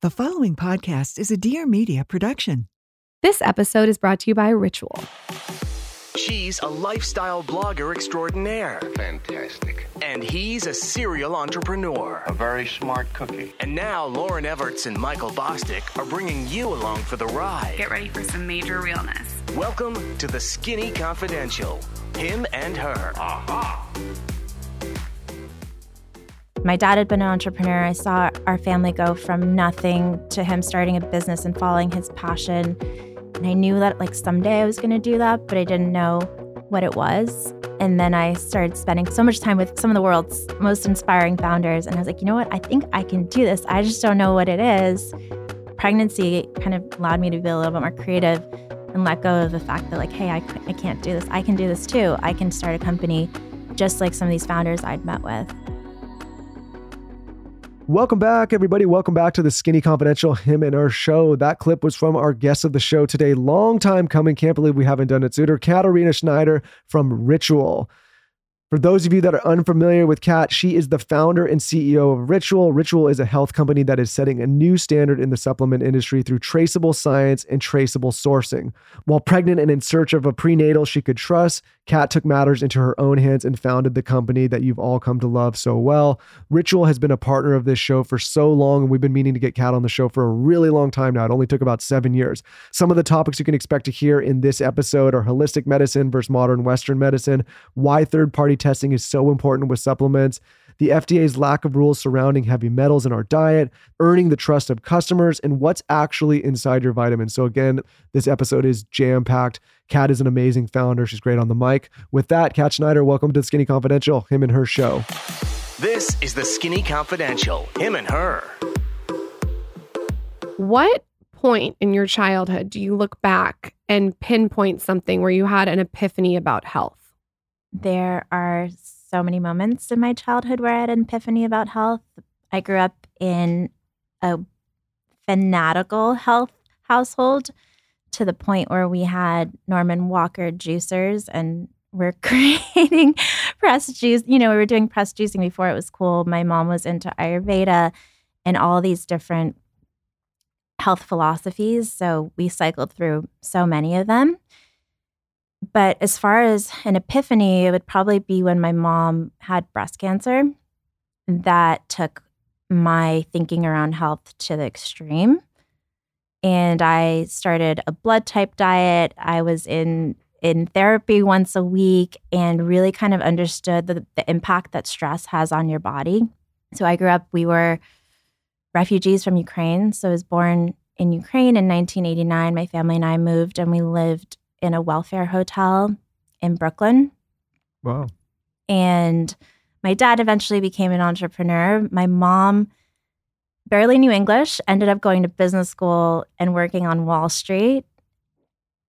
[0.00, 2.68] The following podcast is a Dear Media production.
[3.20, 4.96] This episode is brought to you by Ritual.
[6.14, 9.88] She's a lifestyle blogger extraordinaire, Fantastic.
[10.00, 12.22] and he's a serial entrepreneur.
[12.28, 13.52] A very smart cookie.
[13.58, 17.74] And now Lauryn Evarts and Michael Bosstick are bringing you along for the ride.
[17.76, 19.42] Get ready for some major realness.
[19.56, 21.80] Welcome to the Skinny Confidential.
[22.16, 23.12] Him and her.
[26.68, 27.82] My dad had been an entrepreneur.
[27.82, 32.10] I saw our family go from nothing to him starting a business and following his
[32.10, 32.76] passion.
[33.36, 35.90] And I knew that like someday I was going to do that, but I didn't
[35.90, 36.20] know
[36.68, 37.54] what it was.
[37.80, 41.38] And then I started spending so much time with some of the world's most inspiring
[41.38, 41.86] founders.
[41.86, 42.52] And I was like, you know what?
[42.52, 43.64] I think I can do this.
[43.66, 45.14] I just don't know what it is.
[45.78, 48.44] Pregnancy kind of allowed me to be a little bit more creative
[48.92, 51.24] and let go of the fact that, like, hey, I, I can't do this.
[51.30, 52.16] I can do this too.
[52.18, 53.30] I can start a company
[53.74, 55.50] just like some of these founders I'd met with.
[57.88, 58.84] Welcome back, everybody.
[58.84, 61.36] Welcome back to the Skinny Confidential Him and Her show.
[61.36, 63.32] That clip was from our guest of the show today.
[63.32, 64.34] Long time coming.
[64.34, 65.56] Can't believe we haven't done it sooner.
[65.56, 67.88] Katerina Schneider from Ritual.
[68.68, 72.12] For those of you that are unfamiliar with Kat, she is the founder and CEO
[72.12, 72.74] of Ritual.
[72.74, 76.22] Ritual is a health company that is setting a new standard in the supplement industry
[76.22, 78.74] through traceable science and traceable sourcing.
[79.06, 82.78] While pregnant and in search of a prenatal she could trust, Kat took matters into
[82.78, 86.20] her own hands and founded the company that you've all come to love so well.
[86.50, 89.32] Ritual has been a partner of this show for so long, and we've been meaning
[89.32, 91.24] to get Kat on the show for a really long time now.
[91.24, 92.42] It only took about seven years.
[92.72, 96.10] Some of the topics you can expect to hear in this episode are holistic medicine
[96.10, 100.40] versus modern Western medicine, why third party testing is so important with supplements,
[100.78, 104.82] the FDA's lack of rules surrounding heavy metals in our diet, earning the trust of
[104.82, 107.34] customers, and what's actually inside your vitamins.
[107.34, 107.80] So, again,
[108.12, 109.60] this episode is jam packed.
[109.88, 111.06] Kat is an amazing founder.
[111.06, 111.90] She's great on the mic.
[112.12, 115.04] With that, Kat Schneider, welcome to Skinny Confidential, him and her show.
[115.80, 117.68] This is the Skinny Confidential.
[117.78, 118.44] Him and her.
[120.56, 125.68] What point in your childhood do you look back and pinpoint something where you had
[125.68, 126.98] an epiphany about health?
[127.72, 128.68] There are
[129.10, 132.02] so many moments in my childhood where I had an epiphany about health.
[132.52, 133.70] I grew up in
[134.20, 134.38] a
[135.26, 136.52] fanatical health
[136.82, 137.50] household
[138.12, 143.14] to the point where we had Norman Walker juicers and we're creating
[143.58, 144.22] press juice.
[144.26, 146.24] You know, we were doing press juicing before it was cool.
[146.24, 147.92] My mom was into Ayurveda
[148.44, 149.56] and all these different
[150.80, 151.92] health philosophies.
[151.92, 154.38] So we cycled through so many of them.
[155.72, 159.98] But as far as an epiphany, it would probably be when my mom had breast
[159.98, 160.44] cancer.
[161.26, 162.22] That took
[162.70, 165.40] my thinking around health to the extreme.
[166.42, 169.14] And I started a blood type diet.
[169.18, 174.30] I was in in therapy once a week and really kind of understood the, the
[174.30, 176.22] impact that stress has on your body.
[176.74, 177.80] So I grew up, we were
[178.74, 179.92] refugees from Ukraine.
[179.92, 182.54] So I was born in Ukraine in 1989.
[182.54, 185.96] My family and I moved and we lived in a welfare hotel
[186.40, 187.12] in Brooklyn.
[187.82, 188.06] Wow.
[188.68, 189.34] And
[189.82, 191.86] my dad eventually became an entrepreneur.
[191.90, 192.68] My mom
[193.66, 197.84] barely knew English, ended up going to business school and working on Wall Street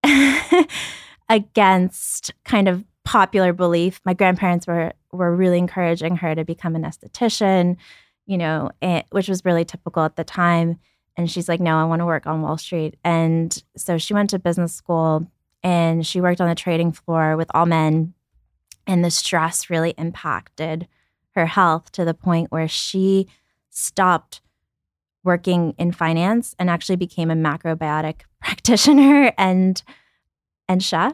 [1.30, 4.00] against kind of popular belief.
[4.06, 7.78] My grandparents were were really encouraging her to become an esthetician,
[8.28, 10.80] you know, eh, which was really typical at the time.
[11.18, 14.30] And she's like, "No, I want to work on Wall Street." And so she went
[14.30, 15.30] to business school
[15.64, 18.14] and she worked on the trading floor with all men
[18.88, 20.88] and the stress really impacted
[21.36, 23.28] her health to the point where she
[23.69, 24.42] stopped
[25.24, 29.84] working in finance and actually became a macrobiotic practitioner and
[30.68, 31.14] and chef.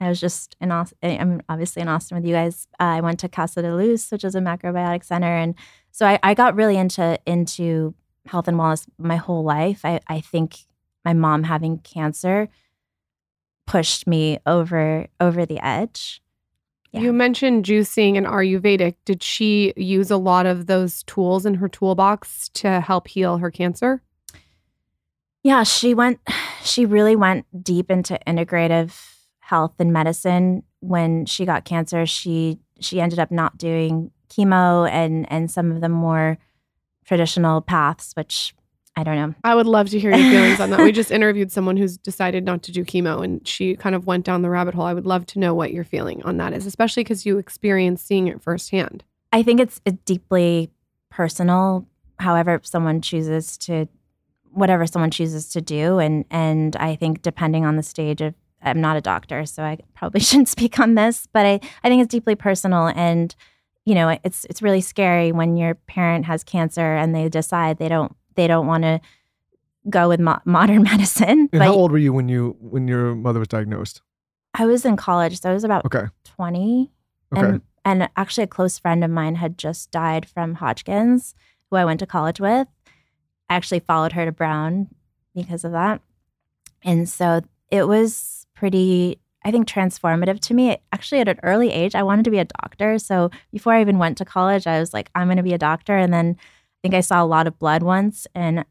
[0.00, 2.66] I was just in Aus- I'm obviously in Austin with you guys.
[2.80, 5.54] Uh, I went to Casa de Luz, which is a macrobiotic center, and
[5.92, 7.94] so I, I got really into into
[8.26, 9.84] health and wellness my whole life.
[9.84, 10.56] I, I think
[11.04, 12.48] my mom having cancer
[13.72, 16.20] pushed me over over the edge.
[16.92, 17.00] Yeah.
[17.00, 18.96] You mentioned juicing and Ayurvedic.
[19.06, 23.50] Did she use a lot of those tools in her toolbox to help heal her
[23.50, 24.02] cancer?
[25.42, 26.20] Yeah, she went
[26.62, 28.94] she really went deep into integrative
[29.38, 32.04] health and medicine when she got cancer.
[32.04, 36.36] She she ended up not doing chemo and and some of the more
[37.06, 38.54] traditional paths which
[38.94, 39.34] I don't know.
[39.42, 40.80] I would love to hear your feelings on that.
[40.80, 44.26] We just interviewed someone who's decided not to do chemo and she kind of went
[44.26, 44.84] down the rabbit hole.
[44.84, 48.06] I would love to know what your feeling on that is, especially because you experienced
[48.06, 49.02] seeing it firsthand.
[49.32, 50.70] I think it's a deeply
[51.10, 51.86] personal
[52.18, 53.86] however someone chooses to
[54.50, 58.80] whatever someone chooses to do and and I think depending on the stage of I'm
[58.80, 62.10] not a doctor so I probably shouldn't speak on this but I I think it's
[62.10, 63.34] deeply personal and
[63.84, 67.88] you know it's it's really scary when your parent has cancer and they decide they
[67.88, 69.00] don't they don't want to
[69.90, 71.48] go with mo- modern medicine.
[71.52, 74.02] And how old were you when you when your mother was diagnosed?
[74.54, 76.06] I was in college, so I was about Okay.
[76.24, 76.90] 20.
[77.34, 77.46] Okay.
[77.46, 81.34] And, and actually, a close friend of mine had just died from Hodgkin's,
[81.70, 82.68] who I went to college with.
[83.48, 84.88] I actually followed her to Brown
[85.34, 86.02] because of that.
[86.84, 87.40] And so
[87.70, 90.76] it was pretty, I think, transformative to me.
[90.92, 92.98] Actually, at an early age, I wanted to be a doctor.
[92.98, 95.58] So before I even went to college, I was like, I'm going to be a
[95.58, 95.96] doctor.
[95.96, 96.36] And then
[96.82, 98.64] think I saw a lot of blood once and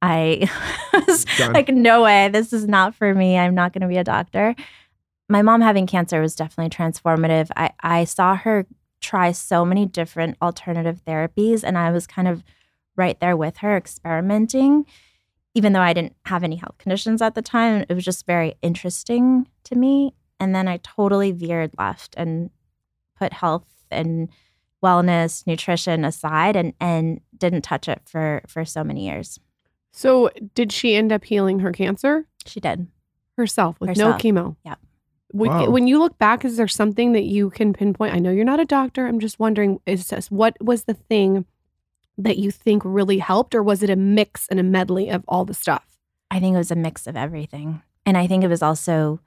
[0.00, 0.48] I
[1.06, 1.52] was Done.
[1.52, 3.36] like, no way, this is not for me.
[3.36, 4.54] I'm not going to be a doctor.
[5.28, 7.50] My mom having cancer was definitely transformative.
[7.56, 8.66] I, I saw her
[9.00, 12.42] try so many different alternative therapies, and I was kind of
[12.96, 14.86] right there with her experimenting.
[15.54, 18.54] Even though I didn't have any health conditions at the time, it was just very
[18.62, 20.14] interesting to me.
[20.38, 22.50] And then I totally veered left and
[23.18, 24.28] put health and
[24.82, 29.40] wellness, nutrition aside and and didn't touch it for for so many years.
[29.92, 32.86] So, did she end up healing her cancer She did.
[33.36, 34.22] herself with Herself.
[34.22, 34.56] no chemo?
[34.64, 34.78] Yep.
[35.32, 35.70] When, Wow.
[35.70, 38.14] when you look back, is there something that you can pinpoint?
[38.14, 39.06] I know you're not a doctor.
[39.06, 41.44] I'm just wondering, is this, what was the thing
[42.18, 45.44] that you think really helped, or was it a mix and a medley of all
[45.44, 45.98] the stuff?
[46.30, 47.82] I think it was a mix of everything.
[48.06, 49.20] And I think it was also,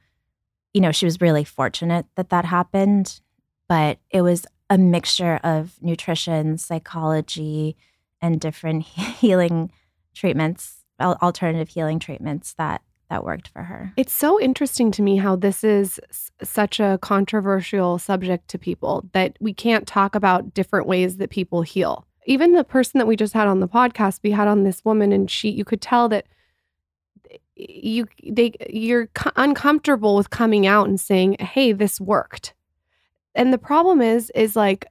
[0.73, 3.19] you know, she was really fortunate that that happened,
[3.67, 7.75] but it was a mixture of nutrition, psychology,
[8.23, 9.71] and different healing
[10.15, 13.93] treatments, alternative healing treatments that that worked for her.
[13.95, 15.99] It's so interesting to me how this is
[16.41, 21.61] such a controversial subject to people that we can't talk about different ways that people
[21.61, 22.07] heal.
[22.25, 25.11] Even the person that we just had on the podcast, we had on this woman,
[25.11, 26.25] and she, you could tell that
[27.55, 32.55] you, they, you're co- uncomfortable with coming out and saying, "Hey, this worked."
[33.35, 34.87] And the problem is, is like,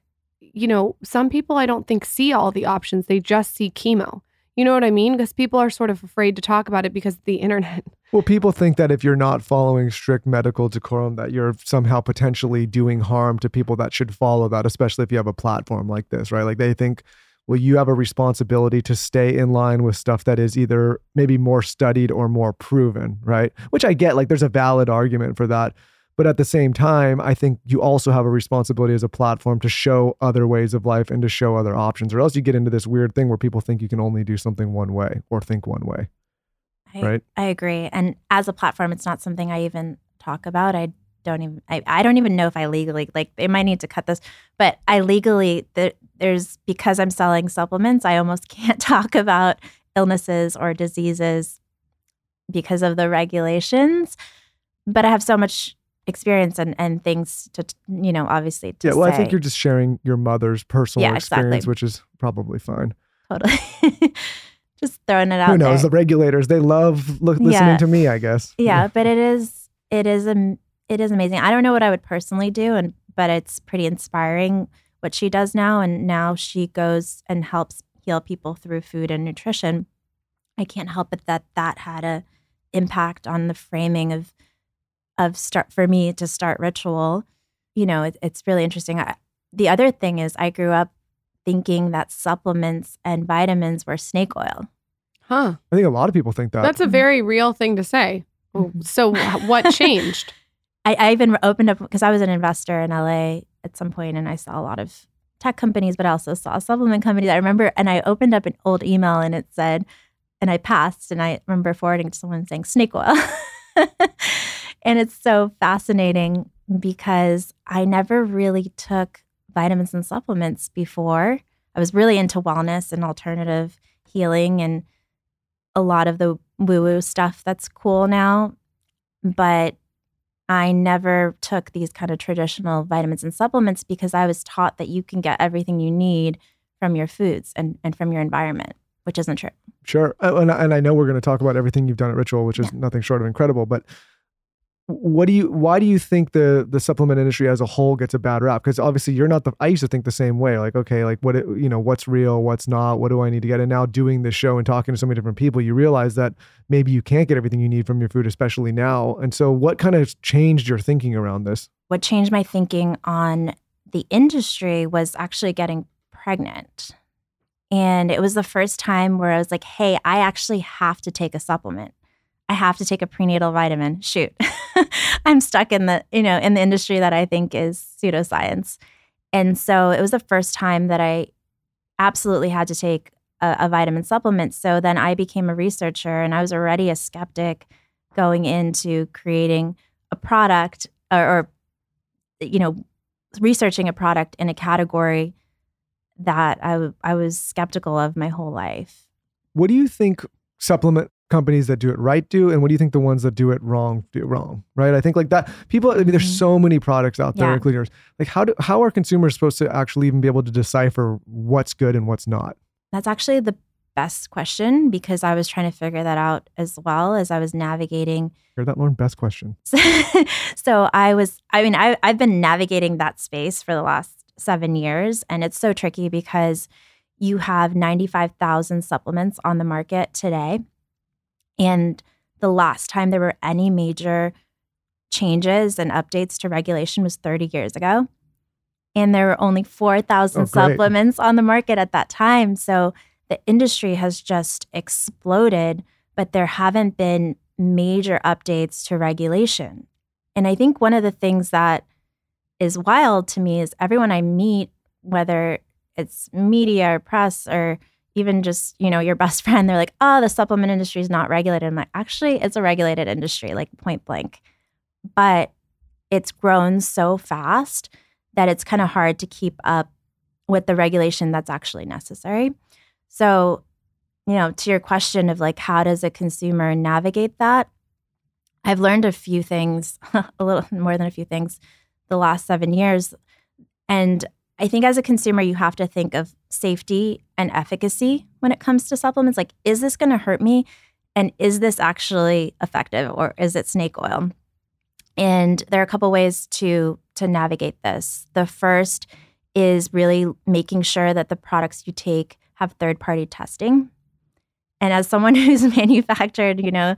[0.53, 4.21] you know, some people I don't think see all the options; they just see chemo.
[4.55, 5.13] You know what I mean?
[5.13, 7.83] Because people are sort of afraid to talk about it because of the internet.
[8.11, 12.67] Well, people think that if you're not following strict medical decorum, that you're somehow potentially
[12.67, 16.09] doing harm to people that should follow that, especially if you have a platform like
[16.09, 16.43] this, right?
[16.43, 17.01] Like they think,
[17.47, 21.39] well, you have a responsibility to stay in line with stuff that is either maybe
[21.39, 23.51] more studied or more proven, right?
[23.71, 25.73] Which I get, like there's a valid argument for that.
[26.15, 29.59] But at the same time, I think you also have a responsibility as a platform
[29.61, 32.53] to show other ways of life and to show other options, or else you get
[32.55, 35.41] into this weird thing where people think you can only do something one way or
[35.41, 36.09] think one way.
[36.93, 37.23] I, Right.
[37.35, 37.89] I agree.
[37.91, 40.75] And as a platform, it's not something I even talk about.
[40.75, 40.93] I
[41.23, 43.87] don't even I, I don't even know if I legally like they might need to
[43.87, 44.19] cut this,
[44.57, 49.57] but I legally there, there's because I'm selling supplements, I almost can't talk about
[49.95, 51.59] illnesses or diseases
[52.51, 54.17] because of the regulations.
[54.85, 55.77] But I have so much
[56.07, 59.57] experience and, and things to you know obviously to Yeah, well, I think you're just
[59.57, 61.41] sharing your mother's personal Yeah, exactly.
[61.43, 62.93] experience, which is probably fine.
[63.29, 63.53] totally
[64.81, 65.81] just throwing it out Who knows?
[65.81, 65.89] there.
[65.89, 67.77] The regulators, they love listening Yeah.
[67.77, 68.53] to me, I guess.
[68.57, 70.59] yeah but it is it is am-
[70.89, 73.85] it is amazing i don't know what i would personally do and but it's pretty
[73.85, 74.67] inspiring
[74.99, 79.23] what she does now and now she goes and helps heal people through food and
[79.23, 79.85] nutrition
[80.57, 82.23] i can't help it that that had a
[82.73, 84.33] impact on the framing of
[85.17, 87.23] of start for me to start ritual
[87.75, 89.15] you know it, it's really interesting I,
[89.51, 90.91] the other thing is i grew up
[91.45, 94.67] thinking that supplements and vitamins were snake oil
[95.27, 95.55] Huh.
[95.71, 96.61] I think a lot of people think that.
[96.61, 96.91] That's a mm-hmm.
[96.91, 98.25] very real thing to say.
[98.55, 98.81] Mm-hmm.
[98.81, 99.13] So,
[99.47, 100.33] what changed?
[100.85, 104.17] I, I even opened up because I was an investor in LA at some point
[104.17, 105.07] and I saw a lot of
[105.39, 107.29] tech companies, but I also saw supplement companies.
[107.29, 109.85] I remember, and I opened up an old email and it said,
[110.41, 113.15] and I passed, and I remember forwarding to someone saying snake oil.
[114.83, 116.49] and it's so fascinating
[116.79, 119.23] because I never really took
[119.53, 121.39] vitamins and supplements before.
[121.75, 124.83] I was really into wellness and alternative healing and
[125.75, 128.53] a lot of the woo woo stuff that's cool now.
[129.23, 129.75] But
[130.49, 134.89] I never took these kind of traditional vitamins and supplements because I was taught that
[134.89, 136.37] you can get everything you need
[136.79, 138.73] from your foods and, and from your environment,
[139.03, 139.49] which isn't true.
[139.85, 140.15] Sure.
[140.21, 142.45] Uh, And, and I know we're going to talk about everything you've done at Ritual,
[142.45, 143.65] which is nothing short of incredible.
[143.65, 143.83] But
[144.87, 148.13] what do you, why do you think the the supplement industry as a whole gets
[148.13, 148.63] a bad rap?
[148.63, 150.59] Because obviously you're not the, I used to think the same way.
[150.59, 153.43] Like, okay, like what, it, you know, what's real, what's not, what do I need
[153.43, 153.61] to get?
[153.61, 156.33] And now doing this show and talking to so many different people, you realize that
[156.67, 159.15] maybe you can't get everything you need from your food, especially now.
[159.15, 161.69] And so what kind of changed your thinking around this?
[161.87, 163.55] What changed my thinking on
[163.91, 166.91] the industry was actually getting pregnant.
[167.71, 171.11] And it was the first time where I was like, hey, I actually have to
[171.11, 171.93] take a supplement.
[172.53, 173.99] I have to take a prenatal vitamin.
[174.01, 174.31] Shoot.
[175.25, 178.77] I'm stuck in the, you know, in the industry that I think is pseudoscience.
[179.33, 181.29] And so it was the first time that I
[181.97, 183.09] absolutely had to take
[183.41, 184.53] a, a vitamin supplement.
[184.53, 187.65] So then I became a researcher and I was already a skeptic
[188.15, 189.75] going into creating
[190.11, 191.49] a product or, or
[192.39, 192.75] you know,
[193.39, 195.33] researching a product in a category
[196.19, 199.07] that I, w- I was skeptical of my whole life.
[199.53, 200.23] What do you think
[200.59, 203.35] supplement companies that do it right do, and what do you think the ones that
[203.35, 204.63] do it wrong do it wrong?
[204.75, 204.93] Right?
[204.93, 205.49] I think like that.
[205.67, 205.91] People.
[205.91, 206.37] I mean, there's Mhm.
[206.45, 207.55] so many products out there, Yeah.
[207.55, 207.89] including yours.
[208.19, 211.73] Like, how do how are consumers supposed to actually even be able to decipher what's
[211.73, 212.55] good and what's not?
[212.91, 213.55] That's actually the
[213.95, 217.53] best question because I was trying to figure that out as well as I was
[217.53, 218.95] navigating Hear that, Lauryn?
[218.97, 219.55] Best question.
[220.55, 224.75] so I was, I mean, I, I've been navigating that space for the last seven
[224.75, 226.67] years, and it's so tricky because
[227.19, 230.59] you have 95,000 supplements on the market today.
[231.59, 232.01] And
[232.39, 234.33] the last time there were any major
[235.11, 238.07] changes and updates to regulation was 30 years ago.
[238.95, 242.55] And there were only 4,000 Oh, supplements on the market at that time.
[242.55, 242.93] So
[243.29, 245.83] the industry has just exploded,
[246.15, 249.87] but there haven't been major updates to regulation.
[250.35, 251.85] And I think one of the things that
[252.59, 254.69] is wild to me is everyone I meet,
[255.01, 255.59] whether
[255.95, 257.79] it's media or press or
[258.15, 261.29] even just, you know, your best friend, they're like, oh, the supplement industry is not
[261.29, 261.67] regulated.
[261.67, 264.41] I'm like, actually, it's a regulated industry, like point blank.
[265.15, 265.51] But
[266.09, 267.89] it's grown so fast
[268.35, 269.91] that it's kind of hard to keep up
[270.47, 272.53] with the regulation that's actually necessary.
[273.07, 273.63] So,
[274.27, 277.69] you know, to your question of like, how does a consumer navigate that?
[278.63, 281.59] I've learned a few things, a little more than a few things,
[282.07, 283.13] the last seven years.
[283.89, 284.23] And
[284.63, 288.61] I think as a consumer, you have to think of safety and efficacy when it
[288.61, 289.35] comes to supplements.
[289.37, 290.65] Like, is this going to hurt me?
[291.17, 294.31] And is this actually effective or is it snake oil?
[295.17, 298.25] And there are a couple ways to to navigate this.
[298.35, 299.05] The first
[299.53, 303.89] is really making sure that the products you take have third party testing.
[304.79, 306.95] And as someone who's manufactured, you know,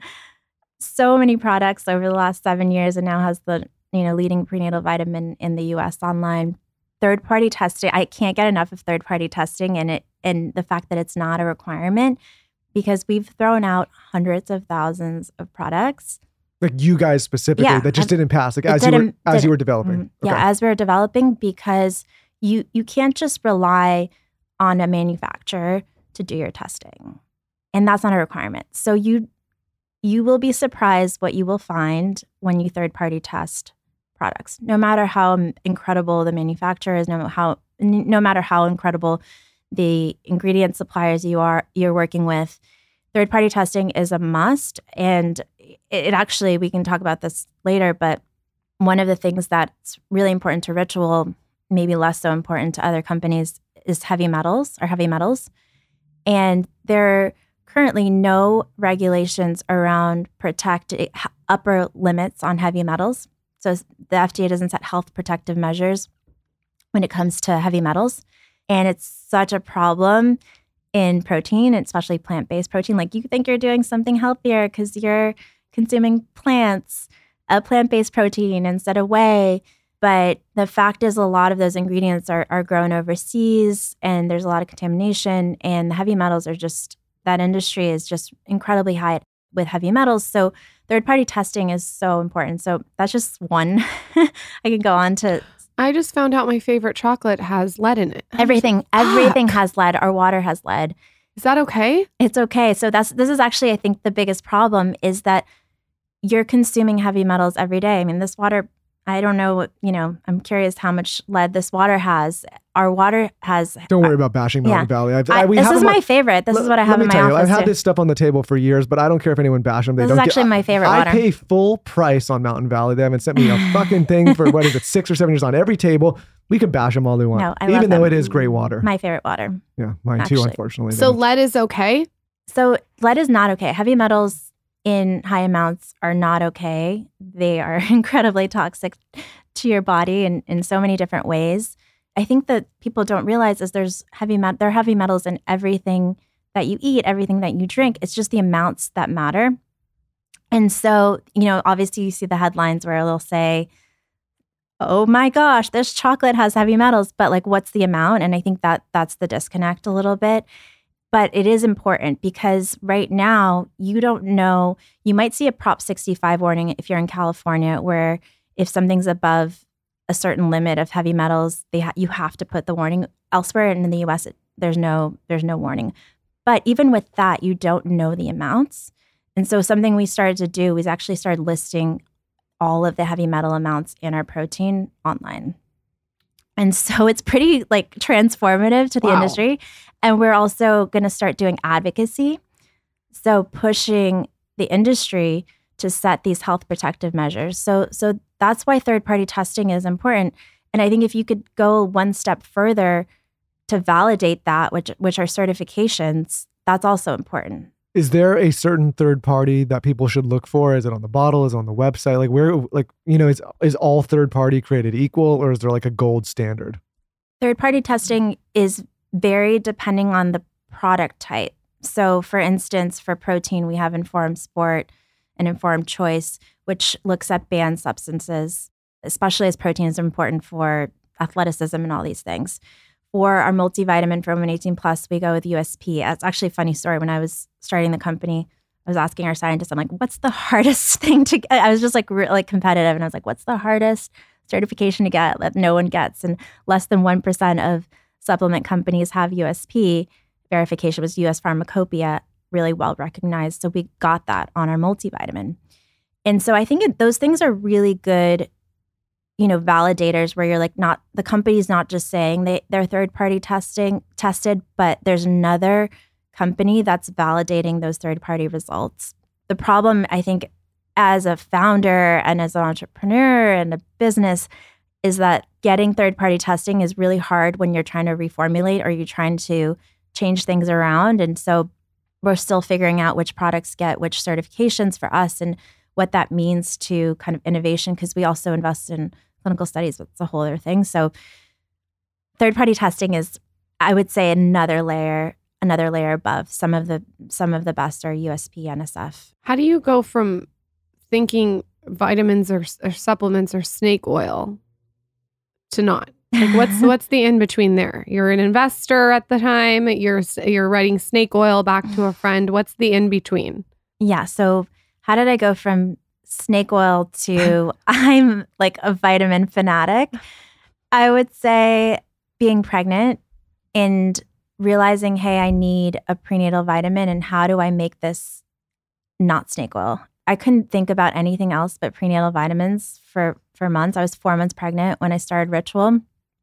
[0.80, 4.46] so many products over the last seven years and now has the you know leading
[4.46, 6.60] prenatal vitamin in the US online,
[7.06, 10.64] third party testing, I can't get enough of third party testing and it and the
[10.64, 12.18] fact that it's not a requirement
[12.74, 16.20] because we've thrown out hundreds of thousands of products
[16.62, 18.58] Like you guys specifically Yeah, that just didn't pass.
[18.58, 20.06] Like as you were as you were developing.
[20.06, 20.10] Mhm.
[20.24, 22.06] Yeah, as we're developing, because
[22.42, 24.10] you you can't just rely
[24.60, 25.84] on a manufacturer
[26.16, 27.20] to do your testing,
[27.72, 28.66] and that's not a requirement.
[28.72, 29.28] So you
[30.02, 33.74] you will be surprised what you will find when you third party test
[34.16, 34.58] products.
[34.62, 39.22] No matter how incredible the manufacturer is, no how no matter how incredible
[39.72, 42.60] the ingredient suppliers you are you're working with,
[43.14, 44.80] third party testing is a must.
[44.94, 45.42] And
[45.90, 48.22] it, actually we can talk about this later, but
[48.78, 51.34] one of the things that's really important to Ritual,
[51.70, 55.50] maybe less so important to other companies, is heavy metals or heavy metals.
[56.26, 57.34] And there are
[57.66, 60.94] currently no regulations around protect
[61.48, 63.28] upper limits on heavy metals.
[63.60, 63.76] So
[64.10, 66.10] the FDA doesn't set health protective measures
[66.92, 68.24] when it comes to heavy metals.
[68.68, 70.40] And it's such a problem
[70.94, 72.98] in protein, especially plant based protein.
[72.98, 75.36] Like you think you're doing something healthier because you're
[75.74, 77.10] consuming plants
[77.50, 79.62] a plant-based protein instead of whey
[80.02, 84.46] but the fact is a lot of those ingredients are, are grown overseas and there's
[84.46, 88.96] a lot of contamination and the heavy metals are just that industry is just incredibly
[88.96, 89.20] high
[89.56, 90.54] with heavy metals so
[90.88, 93.84] third party testing is so important so that's just one
[94.16, 94.30] i
[94.64, 95.42] can go on to
[95.78, 98.26] I just found out my favorite chocolate has lead in it.
[98.38, 100.96] everything everything has lead our water has lead
[101.36, 102.08] Is that okay?
[102.18, 102.74] It's okay.
[102.74, 105.46] So that's this is actually I think the biggest problem is that
[106.22, 108.02] you're consuming heavy metals every day.
[108.02, 108.70] I mean, this water
[109.08, 112.44] I don't know what, you know, I'm curious how much lead this water has.
[112.76, 114.86] Our water has Don't worry uh, about bashing Mountain yeah.
[114.86, 115.14] Valley.
[115.14, 116.46] I've, I, I, we this have is them on- my favorite.
[116.48, 117.36] This let- is what I let have me in my tell you.
[117.36, 117.66] I've had too.
[117.66, 119.96] this stuff on the table for years, but I don't care if anyone bash them.
[119.96, 121.12] They This don't actually get, my favorite I water.
[121.12, 122.96] pay full price on Mountain Valley.
[122.96, 125.44] They haven't sent me a fucking thing for what is it, six or seven years
[125.44, 126.20] on every table.
[126.50, 128.06] We can bash them all they want, No, I even love though them.
[128.06, 128.82] it is great water.
[128.82, 129.60] my favorite water.
[129.78, 130.42] yeah, mine too.
[130.44, 131.18] Unfortunately, So though.
[131.18, 132.06] lead is okay?
[132.48, 133.72] So lead is not okay.
[133.72, 134.45] Heavy metals
[134.86, 137.08] in high amounts are not okay.
[137.20, 138.96] They are incredibly toxic
[139.56, 141.76] to your body in, in so many different ways.
[142.16, 145.40] I think that people don't realize is there's heavy met- there are heavy metals in
[145.48, 146.16] everything
[146.54, 147.98] that you eat, everything that you drink.
[148.02, 149.58] It's just the amounts that matter.
[150.52, 153.68] And so, you know, obviously you see the headlines where they'll say,
[154.80, 158.24] "Oh my gosh, this chocolate has heavy metals," but like what's the amount?
[158.24, 160.46] And I think that that's the disconnect a little bit
[161.16, 165.82] but it is important because right now you don't know you might see a prop
[165.82, 168.20] 65 warning if you're in california where
[168.58, 169.66] if something's above
[170.10, 173.70] a certain limit of heavy metals they ha- you have to put the warning elsewhere
[173.70, 175.94] and in the us it, there's no there's no warning
[176.46, 178.92] But even with that, you don't know the amounts.
[179.36, 182.04] And so something we started to do was actually started listing
[182.62, 185.56] all of the heavy metal amounts in our protein online.
[186.58, 189.16] And so it's pretty like transformative to the Wow.
[189.16, 189.60] industry.
[190.04, 192.40] And we're also going to start doing advocacy.
[193.12, 195.46] So pushing the industry
[195.78, 197.58] to set these health protective measures.
[197.58, 200.34] So so that's why third party testing is important.
[200.74, 203.08] And I think if you could go one step further
[203.68, 207.72] to validate that, which which are certifications, that's also important.
[207.96, 210.76] Is there a certain third party that people should look for?
[210.76, 211.46] Is it on the bottle?
[211.46, 212.18] Is it on the website?
[212.18, 215.72] Like where like you know, is is all third party created equal or is there
[215.72, 216.82] like a gold standard?
[217.40, 218.84] Third party testing is
[219.14, 221.54] varied depending on the product type.
[221.82, 224.92] So, for instance, for protein, we have Informed Sport
[225.38, 228.72] and Informed Choice, which looks at banned substances,
[229.04, 232.60] especially as protein is important for athleticism and all these things.
[233.16, 236.06] For our multivitamin from women 18 plus, we go with USP.
[236.06, 237.00] It's actually a funny story.
[237.00, 238.50] When I was starting the company,
[238.86, 241.50] I was asking our scientists, I'm like, what's the hardest thing to get?
[241.50, 242.94] I was just like, re- like competitive.
[242.94, 244.12] And I was like, what's the hardest
[244.48, 246.26] certification to get that no one gets?
[246.26, 247.88] And less than 1% of
[248.20, 250.08] supplement companies have USP.
[250.50, 252.20] Verification was US Pharmacopeia,
[252.52, 253.62] really well recognized.
[253.62, 255.56] So we got that on our multivitamin.
[256.26, 258.50] And so I think those things are really good,
[259.38, 263.14] you know, validators where you're like not the company's not just saying they they're third
[263.14, 265.90] party testing tested, but there's another
[266.34, 269.14] company that's validating those third party results.
[269.48, 270.50] The problem I think
[270.98, 274.48] as a founder and as an entrepreneur and a business
[275.04, 278.90] is that getting third party testing is really hard when you're trying to reformulate or
[278.90, 279.78] you're trying to
[280.14, 281.22] change things around.
[281.22, 281.70] And so
[282.22, 285.58] we're still figuring out which products get which certifications for us and
[285.96, 290.08] what that means to kind of innovation because we also invest in clinical studies, but
[290.12, 290.84] it's a whole other thing.
[290.84, 291.12] So
[292.38, 293.40] third party testing is,
[293.80, 296.50] I would say, another layer, another layer above.
[296.52, 299.34] Some of the some of the best are USP, NSF.
[299.42, 300.48] How do you go from
[301.10, 304.60] thinking vitamins or, or supplements or snake oil
[305.72, 306.10] to not?
[306.34, 308.04] Like what's what's the in between there?
[308.08, 309.88] You're an investor at the time.
[309.88, 312.50] You're you're writing snake oil back to a friend.
[312.50, 313.64] What's the in between?
[314.00, 314.26] Yeah.
[314.26, 314.68] So
[315.06, 320.12] how did I go from snake oil to I'm like a vitamin fanatic?
[320.92, 322.00] I would say
[322.40, 323.20] being pregnant
[323.76, 324.20] and
[324.58, 328.42] realizing, hey, I need a prenatal vitamin and how do I make this
[329.20, 330.02] not snake oil?
[330.26, 333.98] I couldn't think about anything else but prenatal vitamins for for months.
[333.98, 336.00] I was 4 months pregnant when I started Ritual.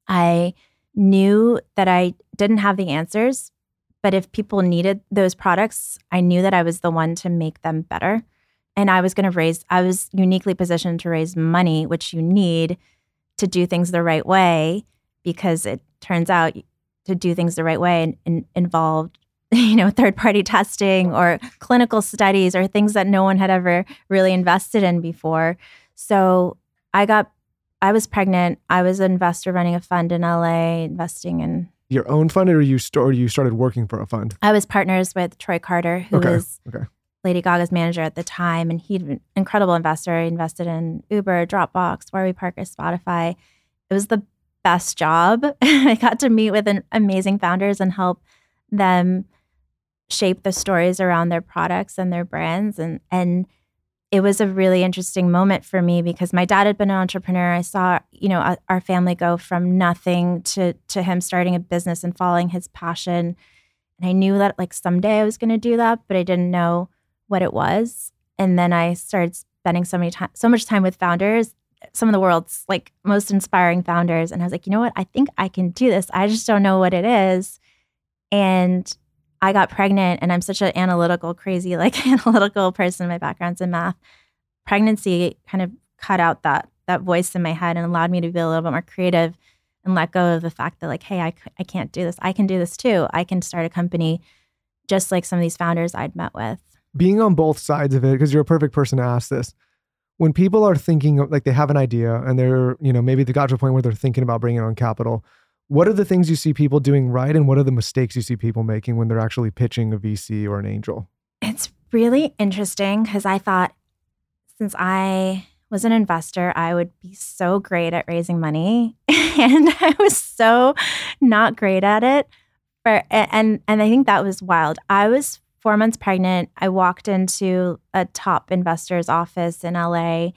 [0.07, 0.55] I
[0.95, 3.51] knew that I didn't have the answers,
[4.05, 7.63] but if people needed those products, I knew that I was the one to make
[7.63, 8.23] them better.
[8.77, 12.23] And I was going to raise, I was uniquely positioned to raise money, which you
[12.23, 12.79] need
[13.39, 14.85] to do things the right way,
[15.25, 16.55] because it turns out
[17.05, 19.19] to do things the right way and, and involved,
[19.51, 23.85] you know, third party testing or clinical studies or things that no one had ever
[24.09, 25.57] really invested in before.
[25.95, 26.57] So
[26.95, 27.31] I got
[27.83, 28.61] I was pregnant.
[28.71, 31.69] I was an investor running a fund in LA, investing in.
[31.89, 34.37] Your own fund or you st- or you started working for a fund?
[34.41, 36.85] I was partners with Troy Carter, who Okay, was okay.
[37.25, 40.21] Lady Gaga's manager at the time, and he'd an incredible investor.
[40.21, 43.37] He invested in Uber, Dropbox, Warby Parker, Spotify.
[43.91, 44.23] It was the
[44.65, 45.45] best job.
[45.63, 48.23] I got to meet with an amazing founders and help
[48.71, 49.27] them
[50.09, 53.47] shape the stories around their products and their brands and and
[54.13, 57.55] it was a really interesting moment for me because my dad had been an entrepreneur.
[57.55, 62.05] I saw, you know, our family go from nothing to to him starting a business
[62.05, 63.35] and following his passion.
[63.99, 66.51] And I knew that like someday I was going to do that, but I didn't
[66.51, 66.91] know
[67.33, 68.13] what it was.
[68.39, 71.55] And then I started spending so many time, so much time with founders,
[71.93, 74.31] some of the world's like most inspiring founders.
[74.31, 74.93] And I was like, you know what?
[74.95, 76.09] I think I can do this.
[76.13, 77.59] I just don't know what it is.
[78.31, 78.91] And
[79.41, 83.09] I got pregnant and I'm such an analytical, crazy, like analytical person.
[83.09, 83.97] My background's in math.
[84.67, 88.31] Pregnancy kind of cut out that that voice in my head and allowed me to
[88.31, 89.37] be a little bit more creative
[89.85, 92.17] and let go of the fact that like, hey, I, I can't do this.
[92.21, 93.07] I can do this too.
[93.13, 94.21] I can start a company
[94.89, 96.61] just like some of these founders I'd met with.
[96.97, 99.55] Being on both sides of it because you're a perfect person to ask this
[100.19, 103.33] when people are thinking like they have an idea and they're you know maybe they
[103.33, 105.25] got to a point where they're thinking about bringing on capital
[105.69, 108.23] what are the things you see people doing right and what are the mistakes you
[108.23, 111.09] see people making when they're actually pitching a vc or an angel
[111.41, 113.75] It's really interesting because I thought
[114.59, 118.97] since I was an investor, I would be so great at raising money.
[119.09, 120.75] and I was so
[121.21, 122.29] not great at it.
[122.85, 124.79] For, and, and I think that was wild.
[124.91, 126.51] I was four months pregnant.
[126.59, 130.31] I walked into a top investor's office in LA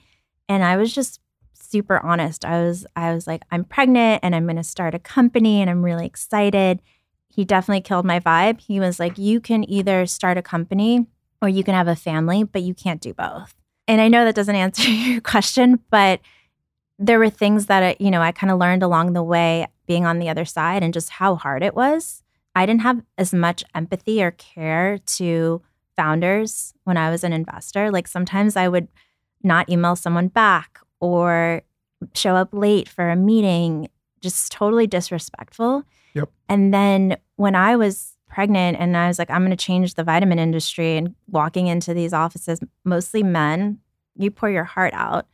[0.48, 1.20] and I was just
[1.52, 2.44] super honest.
[2.44, 5.84] I was I was like, I'm pregnant and I'm gonna start a company and I'm
[5.84, 6.80] really excited.
[7.28, 8.60] he definitely killed my vibe.
[8.60, 11.06] He was like, You can either start a company
[11.42, 13.54] or you can have a family, but you can't do both.
[13.88, 16.20] And I know that doesn't answer your question, but
[16.98, 20.06] there were things that, I, you know, I kind of learned along the way being
[20.06, 22.22] on the other side and just how hard it was.
[22.56, 25.60] I didn't have as much empathy or care to
[25.94, 27.90] founders when I was an investor.
[27.90, 28.88] Like sometimes I would
[29.42, 31.62] not email someone back or
[32.14, 33.88] show up late for a meeting,
[34.22, 35.82] just totally disrespectful.
[36.14, 36.30] Yep.
[36.48, 40.02] And then when I was pregnant and I was like, I'm going to change the
[40.02, 43.80] vitamin industry and walking into these offices, mostly men,
[44.16, 45.26] you pour your heart out.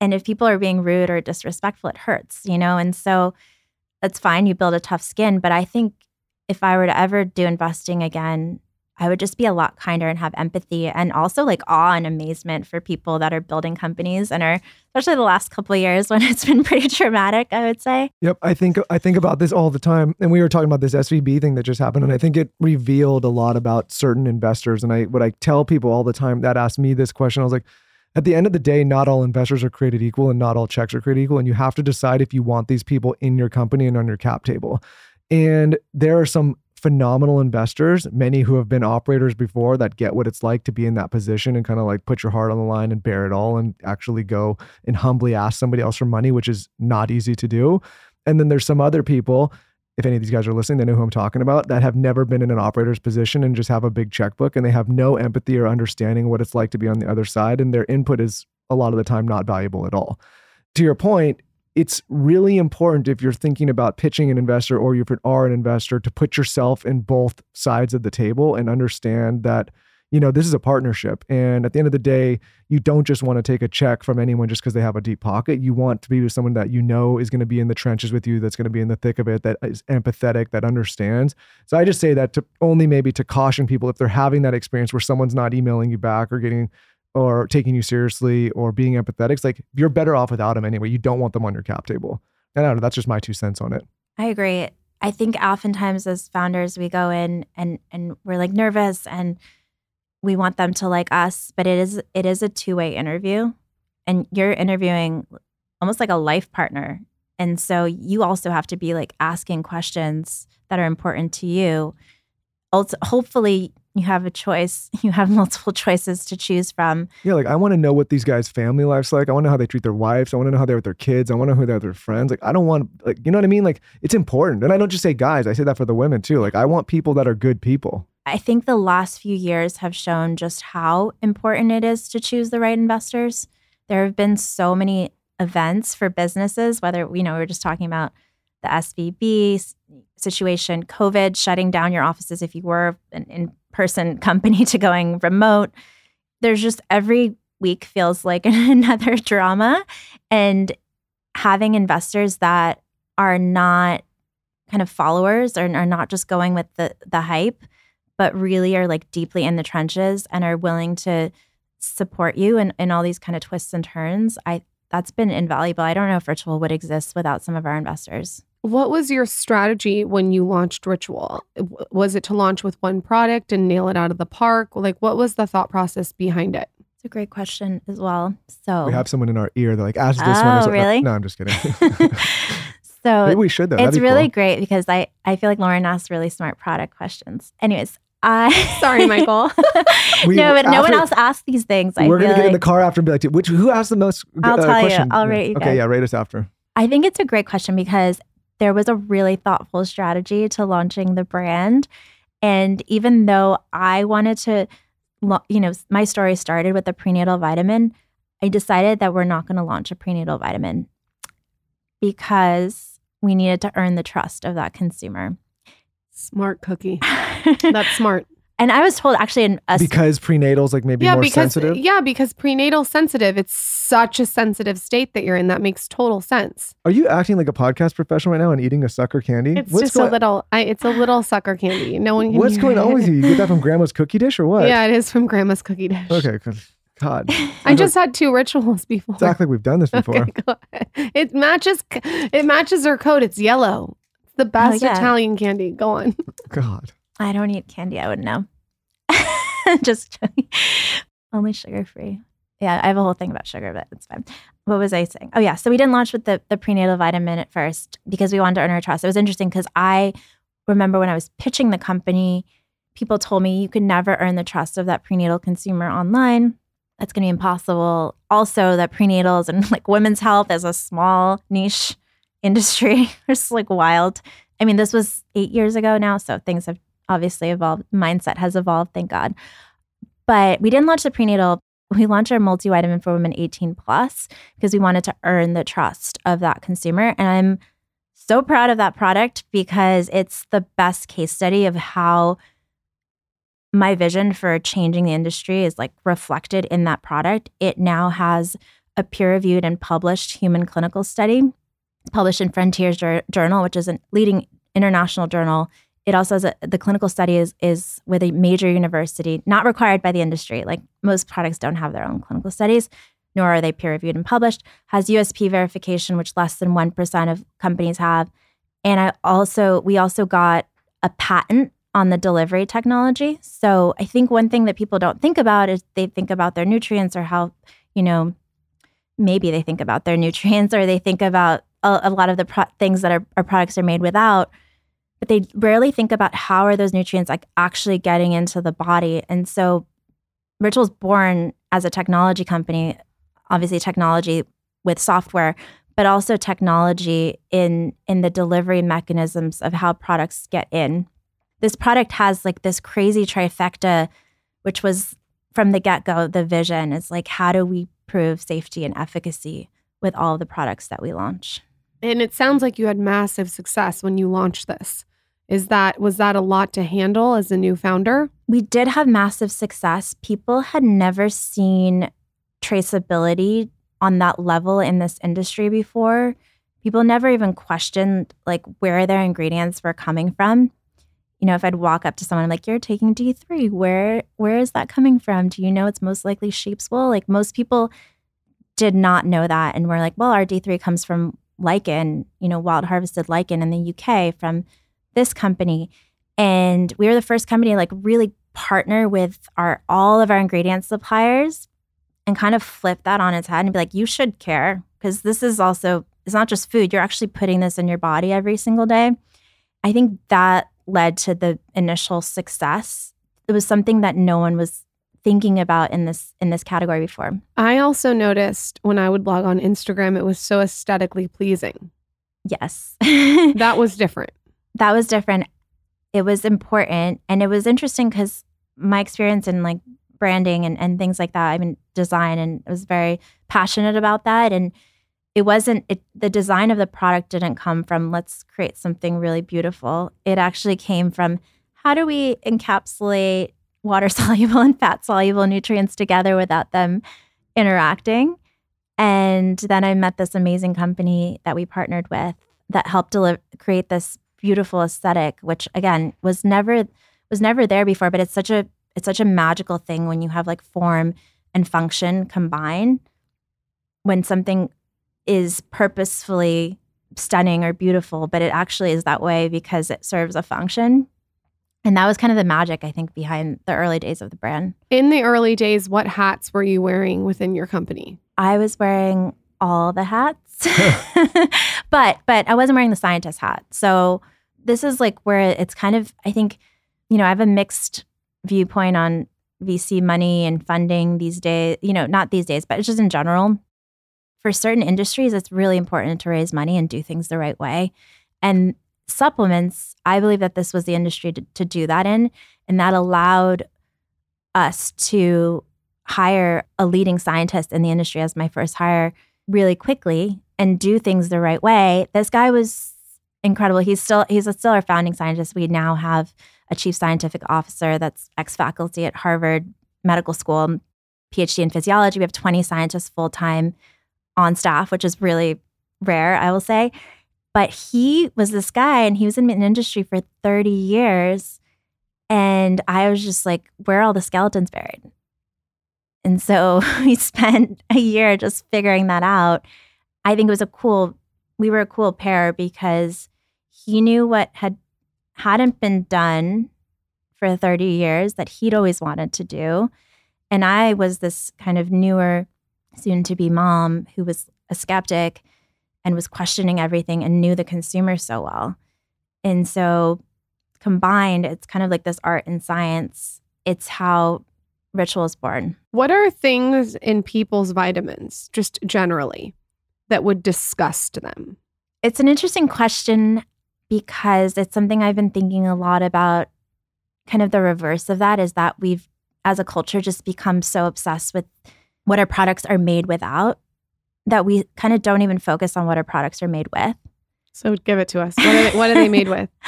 [0.00, 2.78] And if people are being rude or disrespectful, it hurts, you know?
[2.78, 3.34] And so
[4.00, 4.46] that's fine.
[4.46, 5.40] You build a tough skin.
[5.40, 5.94] But I think
[6.48, 8.60] if I were to ever do investing again,
[8.98, 12.06] I would just be a lot kinder and have empathy and also like awe and
[12.06, 14.60] amazement for people that are building companies and are
[14.94, 18.10] especially the last couple of years when it's been pretty traumatic, I would say.
[18.20, 20.80] Yep, I think I think about this all the time, and we were talking about
[20.80, 24.26] this SVB thing that just happened, and I think it revealed a lot about certain
[24.26, 24.84] investors.
[24.84, 27.44] And I what I tell people all the time that ask me this question, I
[27.44, 27.64] was like,
[28.14, 30.66] at the end of the day, not all investors are created equal, and not all
[30.66, 33.38] checks are created equal, and you have to decide if you want these people in
[33.38, 34.82] your company and on your cap table.
[35.32, 40.26] And there are some phenomenal investors, many who have been operators before that get what
[40.26, 42.58] it's like to be in that position and kind of like put your heart on
[42.58, 46.04] the line and bear it all and actually go and humbly ask somebody else for
[46.04, 47.80] money, which is not easy to do.
[48.26, 49.54] And then there's some other people,
[49.96, 51.96] if any of these guys are listening, they know who I'm talking about, that have
[51.96, 54.88] never been in an operator's position and just have a big checkbook and they have
[54.88, 57.58] no empathy or understanding what it's like to be on the other side.
[57.58, 60.20] And their input is a lot of the time not valuable at all.
[60.74, 61.40] To your point,
[61.74, 65.98] it's really important if you're thinking about pitching an investor or you are an investor
[66.00, 69.70] to put yourself in both sides of the table and understand that
[70.10, 71.24] you know this is a partnership.
[71.30, 74.02] And at the end of the day you don't just want to take a check
[74.02, 75.60] from anyone just because they have a deep pocket.
[75.60, 77.74] You want to be with someone that you know is going to be in the
[77.74, 80.50] trenches with you that's going to be in the thick of it that is empathetic
[80.50, 81.34] that understands.
[81.66, 84.52] So i just say that to only maybe to caution people if they're having that
[84.52, 86.68] experience where someone's not emailing you back or getting
[87.14, 89.32] or taking you seriously or being empathetic.
[89.32, 90.88] It's like you're better off without them anyway.
[90.88, 92.22] You don't want them on your cap table.
[92.54, 92.80] And I don't know.
[92.80, 93.84] That's just my two cents on it.
[94.18, 94.68] I agree.
[95.00, 99.38] I think oftentimes as founders, we go in and and we're like nervous and
[100.22, 103.52] we want them to like us, but it is it is a two way interview,
[104.06, 105.26] and you're interviewing
[105.80, 107.00] almost like a life partner,
[107.38, 111.94] and so you also have to be like asking questions that are important to you.
[112.72, 114.90] Also, hopefully, you have a choice.
[115.02, 117.08] You have multiple choices to choose from.
[117.24, 119.28] Yeah, like I want to know what these guys' family life's like.
[119.28, 120.32] I want to know how they treat their wives.
[120.32, 121.28] I want to know how they're with their kids.
[121.28, 122.30] I want to know who they're with their friends.
[122.30, 123.64] Like I don't want like you know what I mean?
[123.64, 124.62] Like it's important.
[124.62, 126.40] And I don't just say guys, I say that for the women too.
[126.40, 128.06] Like I want people that are good people.
[128.24, 132.50] I think the last few years have shown just how important it is to choose
[132.50, 133.48] the right investors.
[133.88, 137.86] There have been so many events for businesses, whether you know, we are just talking
[137.86, 138.12] about
[138.62, 139.74] the SVB
[140.16, 145.18] situation, COVID shutting down your offices if you were in, in person company to going
[145.18, 145.70] remote.
[146.40, 149.84] There's just every week feels like another drama.
[150.30, 150.72] And
[151.34, 152.82] having investors that
[153.18, 154.02] are not
[154.70, 157.62] kind of followers or are not just going with the the hype,
[158.18, 161.30] but really are like deeply in the trenches and are willing to
[161.78, 164.38] support you in, in all these kind of twists and turns.
[164.46, 165.82] I that's been invaluable.
[165.82, 168.44] I don't know if Ritual would exist without some of our investors.
[168.60, 171.42] What was your strategy when you launched Ritual?
[171.90, 174.76] Was it to launch with one product and nail it out of the park?
[174.76, 176.68] Like, what was the thought process behind it?
[176.78, 178.36] It's a great question as well.
[178.64, 179.74] So we have someone in our ear.
[179.74, 180.68] They're like, ask this oh, one.
[180.68, 181.00] Oh, really?
[181.00, 181.54] No, I'm just kidding.
[183.02, 183.78] so maybe we should though.
[183.78, 184.34] It's be really cool.
[184.34, 187.52] great because I I feel like Lauryn asks really smart product questions.
[187.60, 189.50] Anyways, I sorry, Michael.
[190.26, 191.94] we, no, but no one else asks these things.
[191.96, 193.96] We're gonna get like, in the car after and be like, which who asked the
[193.96, 194.24] most?
[194.42, 195.02] I'll uh, tell question?
[195.02, 195.08] you.
[195.10, 195.56] I'll rate you.
[195.56, 195.76] Okay, guys.
[195.78, 196.48] yeah, rate us after.
[196.76, 198.20] I think it's a great question because
[198.58, 201.88] there was a really thoughtful strategy to launching the brand.
[202.40, 204.68] And even though I wanted to,
[205.48, 207.92] you know, my story started with the prenatal vitamin,
[208.42, 210.88] I decided that we're not going to launch a prenatal vitamin
[212.00, 215.36] because we needed to earn the trust of that consumer.
[216.22, 217.00] Smart cookie.
[217.62, 218.26] That's smart.
[218.58, 221.76] And I was told actually in a because prenatals like maybe yeah, more because, sensitive.
[221.76, 225.48] Yeah, because prenatal sensitive, it's such a sensitive state that you're in.
[225.48, 226.72] That makes total sense.
[226.84, 229.54] Are you acting like a podcast professional right now and eating a sucker candy?
[229.58, 230.46] It's What's just going- a little.
[230.52, 231.98] I, it's a little sucker candy.
[231.98, 232.30] No one.
[232.30, 233.14] Can What's going on with you?
[233.14, 234.68] You get that from Grandma's cookie dish or what?
[234.68, 236.08] Yeah, it is from Grandma's cookie dish.
[236.08, 236.38] Okay,
[237.00, 237.30] God.
[237.64, 239.16] I just had two rituals before.
[239.16, 240.18] It's like we've done this before.
[240.18, 241.82] Okay, it matches.
[241.92, 243.24] It matches her coat.
[243.24, 243.96] It's yellow.
[244.32, 244.96] It's the best oh, yeah.
[244.96, 245.70] Italian candy.
[245.70, 246.16] Go on.
[246.48, 246.92] God.
[247.18, 248.00] I don't eat candy.
[248.00, 248.46] I wouldn't know.
[249.82, 250.18] just
[251.32, 252.20] only sugar free.
[252.60, 254.24] Yeah, I have a whole thing about sugar, but it's fine.
[254.64, 255.30] What was I saying?
[255.34, 258.40] Oh yeah, so we didn't launch with the the prenatal vitamin at first because we
[258.40, 259.04] wanted to earn her trust.
[259.04, 260.12] It was interesting because I
[260.66, 262.46] remember when I was pitching the company,
[262.94, 266.54] people told me you could never earn the trust of that prenatal consumer online.
[266.98, 268.14] That's going to be impossible.
[268.30, 271.96] Also, that prenatals and like women's health is a small niche
[272.42, 273.10] industry.
[273.28, 274.20] it's like wild.
[274.60, 276.78] I mean, this was eight years ago now, so things have
[277.08, 277.84] obviously evolved.
[277.92, 279.34] Mindset has evolved, thank God.
[280.26, 281.60] But we didn't launch the prenatal.
[281.90, 286.18] We launched our multivitamin for women 18 plus because we wanted to earn the trust
[286.24, 287.14] of that consumer.
[287.18, 287.58] And I'm
[288.14, 292.38] so proud of that product because it's the best case study of how
[293.72, 297.50] my vision for changing the industry is like reflected in that product.
[297.58, 298.56] It now has
[298.96, 301.42] a peer reviewed and published human clinical study.
[302.10, 302.96] Published in Frontiers
[303.30, 305.70] Journal, which is a leading international journal.
[306.04, 310.02] It also has a, the clinical study is, is with a major university, not required
[310.02, 310.64] by the industry.
[310.64, 312.90] Like most products don't have their own clinical studies,
[313.36, 314.64] nor are they peer reviewed and published.
[314.86, 318.30] Has USP verification, which less than 1% of companies have.
[318.82, 320.66] And I also, we also got
[321.02, 323.38] a patent on the delivery technology.
[323.42, 326.64] So I think one thing that people don't think about is they think about their
[326.64, 327.52] nutrients or how,
[327.94, 328.34] you know,
[329.18, 332.44] maybe they think about their nutrients or they think about a, a lot of the
[332.44, 334.50] pro- things that our, our products are made without
[335.20, 339.22] but they rarely think about how are those nutrients like actually getting into the body
[339.28, 339.86] and so
[340.60, 342.96] ritual's born as a technology company
[343.50, 344.42] obviously technology
[344.84, 345.54] with software
[345.94, 351.06] but also technology in in the delivery mechanisms of how products get in
[351.62, 354.08] this product has like this crazy trifecta,
[354.62, 355.16] which was
[355.54, 359.70] from the get go, the vision is like, how do we prove safety and efficacy
[360.02, 361.62] with all the products that we launch?
[362.02, 365.04] And it sounds like you had massive success when you launched this.
[365.48, 368.30] Is that was that a lot to handle as a new founder?
[368.46, 370.14] We did have massive success.
[370.22, 372.10] People had never seen
[372.62, 376.34] traceability on that level in this industry before.
[376.82, 380.72] People never even questioned like where their ingredients were coming from
[381.42, 383.68] you know, if I'd walk up to someone I'm like, "You're taking D3.
[383.68, 385.48] Where where is that coming from?
[385.48, 387.90] Do you know it's most likely sheep's wool?" Like most people
[388.76, 392.58] did not know that and we're like, "Well, our D3 comes from lichen, you know,
[392.58, 394.64] wild harvested lichen in the UK from
[395.14, 395.90] this company."
[396.38, 400.38] And we were the first company to like really partner with our all of our
[400.38, 401.68] ingredient suppliers
[402.26, 405.22] and kind of flip that on its head and be like, "You should care because
[405.22, 406.92] this is also it's not just food.
[406.92, 409.12] You're actually putting this in your body every single day."
[409.84, 413.12] I think that led to the initial success.
[413.48, 414.84] It was something that no one was
[415.24, 417.38] thinking about in this in this category before.
[417.56, 421.90] I also noticed when I would log on Instagram it was so aesthetically pleasing.
[422.44, 422.96] Yes.
[423.00, 424.32] that was different.
[424.74, 425.46] That was different.
[426.12, 428.44] It was important and it was interesting cuz
[428.76, 429.78] my experience in like
[430.18, 434.24] branding and, and things like that, I mean design and I was very passionate about
[434.24, 434.72] that and
[435.34, 439.40] it wasn't it, the design of the product didn't come from let's create something really
[439.40, 441.38] beautiful it actually came from
[441.72, 447.02] how do we encapsulate water soluble and fat soluble nutrients together without them
[447.56, 448.36] interacting
[448.98, 452.34] and then i met this amazing company that we partnered with
[452.68, 453.16] that helped
[453.58, 456.86] create this beautiful aesthetic which again was never
[457.30, 460.28] was never there before but it's such a it's such a magical thing when you
[460.28, 461.14] have like form
[461.54, 463.00] and function combine
[464.02, 464.68] when something
[465.26, 466.78] is purposefully
[467.16, 471.06] stunning or beautiful, but it actually is that way because it serves a function.
[471.84, 474.36] And that was kind of the magic, I think, behind the early days of the
[474.36, 474.74] brand.
[474.90, 478.18] In the early days, what hats were you wearing within your company?
[478.38, 480.66] I was wearing all the hats,
[481.90, 483.64] but but I wasn't wearing the scientist hat.
[483.70, 484.22] So
[484.64, 486.58] this is like where it's kind of I think,
[487.10, 488.04] you know, I have a mixed
[488.44, 489.26] viewpoint on
[489.62, 491.78] VC money and funding these days.
[491.82, 493.58] You know, not these days, but it's just in general
[494.42, 497.92] for certain industries, it's really important to raise money and do things the right way.
[498.42, 498.74] And
[499.06, 502.30] supplements, I believe that this was the industry to, to do that in.
[502.68, 503.64] And that allowed
[504.54, 505.64] us to
[506.04, 509.12] hire a leading scientist in the industry as my first hire
[509.48, 512.06] really quickly and do things the right way.
[512.12, 512.94] This guy was
[513.42, 513.80] incredible.
[513.80, 515.54] He's still he's still our founding scientist.
[515.54, 516.34] We now have
[516.70, 519.72] a chief scientific officer that's ex faculty at Harvard
[520.04, 520.80] Medical School,
[521.32, 522.18] PhD in physiology.
[522.18, 523.74] We have 20 scientists full time
[524.36, 525.60] on staff, which is really
[526.00, 526.92] rare, I will say.
[527.54, 531.60] But he was this guy and he was in an industry for 30 years.
[532.30, 535.02] And I was just like, where are all the skeletons buried?
[536.24, 539.66] And so we spent a year just figuring that out.
[540.24, 541.16] I think it was a cool,
[541.58, 543.28] we were a cool pair because
[543.68, 544.76] he knew what had
[545.34, 546.68] hadn't been done
[547.36, 549.90] for 30 years that he'd always wanted to do.
[550.50, 552.46] And I was this kind of newer
[552.96, 555.42] soon to be mom who was a skeptic
[556.04, 558.76] and was questioning everything and knew the consumer so well.
[559.44, 560.20] And so
[560.80, 563.40] combined, it's kind of like this art and science.
[563.64, 564.44] It's how
[564.92, 565.76] ritual is born.
[565.90, 569.54] What are things in people's vitamins, just generally,
[570.08, 571.56] that would disgust them?
[572.02, 573.44] It's an interesting question
[573.88, 576.48] because it's something I've been thinking a lot about.
[577.26, 579.08] Kind of the reverse of that is that we've,
[579.44, 581.44] as a culture, just become so obsessed with
[582.04, 583.58] what our products are made without
[584.26, 586.96] that we kind of don't even focus on what our products are made with.
[587.52, 588.34] So give it to us.
[588.36, 589.50] What are they, what are they made with?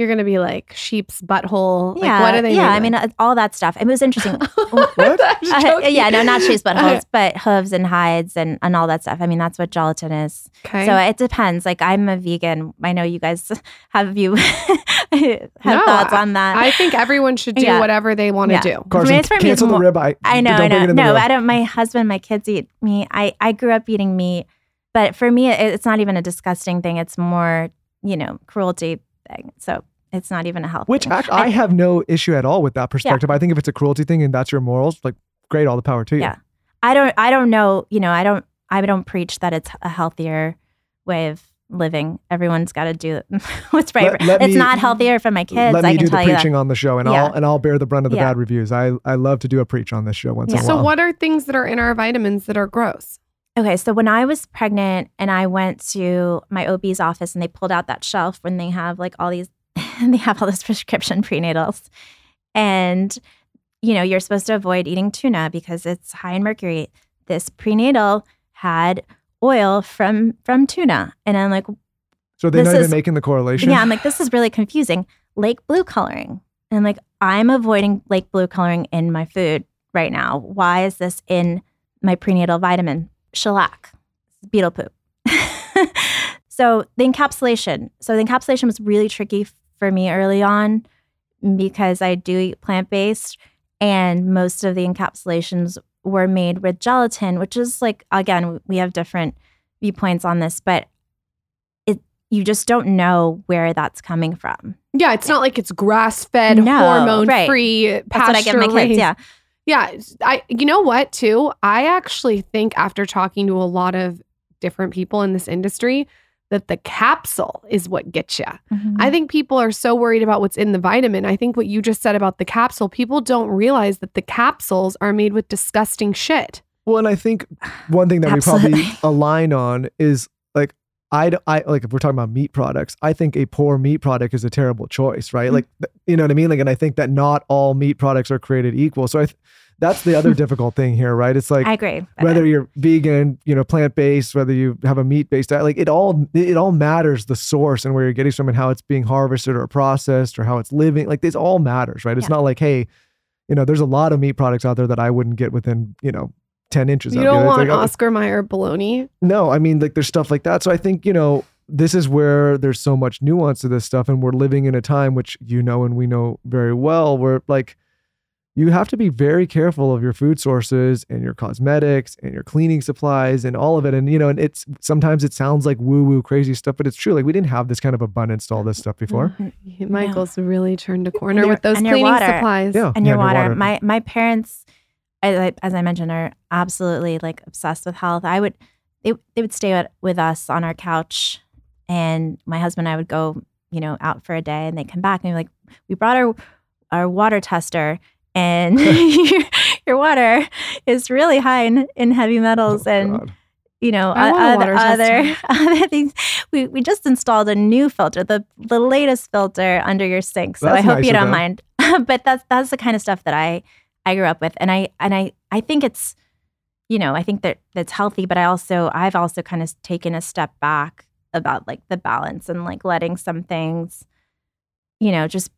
[0.00, 1.94] You're gonna be like sheep's butthole.
[1.96, 2.54] Like, yeah, what are they?
[2.54, 3.02] Yeah, I mean, with?
[3.02, 3.76] uh, all that stuff.
[3.78, 4.40] It was interesting.
[4.70, 5.20] what?
[5.50, 9.02] Uh, yeah, no, not sheep's but hooves, but hooves and hides and, and all that
[9.02, 9.18] stuff.
[9.20, 10.48] I mean, that's what gelatin is.
[10.64, 10.86] Okay.
[10.86, 11.66] So it depends.
[11.66, 12.72] Like, I'm a vegan.
[12.82, 13.50] I know you guys
[13.90, 14.36] have you
[15.12, 16.56] have No, thoughts on that.
[16.56, 17.80] I think everyone should do Yeah.
[17.80, 18.62] whatever they want to Yeah.
[18.62, 18.84] do.
[18.90, 20.16] Carson, it's for me, cancel it's the more- ribeye.
[20.24, 20.76] I know, I know.
[20.76, 21.16] it in the No.
[21.16, 21.46] I don't.
[21.46, 23.08] My husband, my kids eat meat.
[23.10, 24.46] I I grew up eating meat,
[24.94, 26.96] but for me, it, it's not even a disgusting thing.
[26.96, 27.70] It's more,
[28.02, 29.52] you know, cruelty thing.
[29.58, 30.88] So it's not even a health.
[30.88, 31.12] Which thing.
[31.12, 33.30] act, I have no issue at all with that perspective.
[33.30, 35.14] I think if it's a cruelty thing and that's your morals, like
[35.48, 36.22] great, all the power to you.
[36.22, 36.36] Yeah.
[36.82, 37.12] I don't.
[37.18, 37.86] I don't know.
[37.90, 38.44] You know, I don't.
[38.70, 40.56] I don't preach that it's a healthier
[41.04, 42.18] way of living.
[42.30, 43.20] Everyone's got to do
[43.70, 44.10] what's right.
[44.12, 45.72] Let- let it's me- not healthier for my kids.
[45.72, 46.34] Let I me can do the tell you that.
[46.36, 47.24] preaching on the show, and Yeah.
[47.26, 48.28] I'll and I'll bear the brunt of the Yeah.
[48.30, 48.72] bad reviews.
[48.72, 50.58] I I love to do a preach on this show once Yeah.
[50.58, 53.18] in a So what are things that are in our vitamins that are gross?
[53.58, 57.48] Okay, so when I was pregnant and I went to my OB's office and they
[57.48, 59.48] pulled out that shelf when they have like all these,
[60.02, 61.88] they have all those prescription prenatals,
[62.54, 63.16] and
[63.82, 66.88] you know you're supposed to avoid eating tuna because it's high in mercury.
[67.26, 69.02] This prenatal had
[69.42, 71.66] oil from from tuna, and I'm like,
[72.36, 73.70] So they're not even making the correlation.
[73.70, 75.06] yeah, I'm like, this is really confusing.
[75.36, 80.12] Lake blue coloring, and I'm like, I'm avoiding lake blue coloring in my food right
[80.12, 80.38] now.
[80.38, 81.62] Why is this in
[82.02, 83.10] my prenatal vitamin?
[83.32, 83.92] Shellac,
[84.50, 84.92] beetle poop.
[86.48, 87.90] so the encapsulation.
[88.00, 89.46] So the encapsulation was really tricky
[89.78, 90.84] for me early on
[91.56, 93.38] because I do eat plant based,
[93.80, 98.92] and most of the encapsulations were made with gelatin, which is like again we have
[98.92, 99.36] different
[99.80, 100.86] viewpoints on this, but
[101.86, 104.74] it you just don't know where that's coming from.
[104.92, 107.46] Yeah, it's not like it's grass fed, No, hormone right.
[107.46, 108.98] free, That's what I give my kids.
[108.98, 109.14] Yeah.
[109.66, 111.52] Yeah, I you know what too?
[111.62, 114.20] I actually think after talking to a lot of
[114.60, 116.08] different people in this industry
[116.50, 118.44] that the capsule is what gets you.
[118.72, 118.96] Mm-hmm.
[118.98, 121.24] I think people are so worried about what's in the vitamin.
[121.24, 124.96] I think what you just said about the capsule, people don't realize that the capsules
[125.00, 126.62] are made with disgusting shit.
[126.86, 127.46] Well, and I think
[127.88, 130.39] one thing that we probably align on is like
[131.12, 134.32] I, I- like if we're talking about meat products, I think a poor meat product
[134.34, 135.46] is a terrible choice, right?
[135.50, 135.54] Mm-hmm.
[135.54, 135.66] Like
[136.06, 136.50] you know what I mean?
[136.50, 139.08] Like, and I think that not all meat products are created equal.
[139.08, 139.36] So I, th-
[139.80, 141.34] that's the other difficult thing here, right?
[141.36, 142.06] It's like I agree.
[142.20, 145.78] whether you're vegan, you know, plant based, whether you have a meat based diet, like
[145.78, 148.82] it all it all matters the source and where you're getting from and how it's
[148.82, 151.06] being harvested or processed or how it's living.
[151.08, 152.16] Like this all matters, right?
[152.18, 152.36] It's Yeah.
[152.36, 152.86] not like, hey,
[153.48, 155.96] you know, there's a lot of meat products out there that I wouldn't get within,
[156.02, 156.32] you know,
[156.70, 157.24] 10 inches You of.
[157.24, 159.08] don't It's want like, oh, Oscar Mayer bologna.
[159.20, 160.62] no, I mean, like there's stuff like that.
[160.62, 164.08] So I think, you know, this is where there's so much nuance to this stuff.
[164.08, 167.42] And we're living in a time which you know and we know very well where
[167.48, 167.76] like
[168.56, 172.42] you have to be very careful of your food sources and your cosmetics and your
[172.42, 173.94] cleaning supplies and all of it.
[173.94, 176.96] And, you know, and it's sometimes it sounds like woo woo crazy stuff, but it's
[176.96, 177.14] true.
[177.14, 179.34] Like we didn't have this kind of abundance to all this stuff before.
[179.38, 179.92] Mm-hmm.
[179.92, 182.26] Michael's really turned a corner your- with those and cleaning water.
[182.26, 182.74] supplies.
[182.74, 182.92] Yeah.
[182.96, 183.54] and your yeah, water.
[183.54, 184.72] My my parents, as
[185.22, 188.24] I, as I mentioned, are absolutely like obsessed with health.
[188.24, 188.54] I would
[189.04, 191.40] they they would stay with, us on our couch,
[191.88, 194.84] and my husband and I would go, you know, out for a day, and they
[194.84, 195.48] come back and be like,
[195.88, 196.34] we brought our
[196.90, 197.98] our water tester.
[198.34, 199.42] And your,
[199.88, 200.46] your water
[200.86, 203.32] is really high in, in heavy metals Oh, and God.
[203.80, 204.74] you know, I o- want a other,
[205.24, 206.12] other, other things.
[206.52, 210.58] We, we just installed a new filter, the the latest filter under your sink.
[210.58, 211.62] So That's I hope nice you don't mind.
[212.06, 213.62] but that's that's the kind of stuff that I
[214.06, 216.14] I grew up with, and I and I I think it's,
[216.88, 218.26] you know, I think that that's healthy.
[218.26, 222.48] But I also I've also kind of taken a step back about like the balance
[222.48, 224.04] and like letting some things,
[224.98, 225.50] you know, just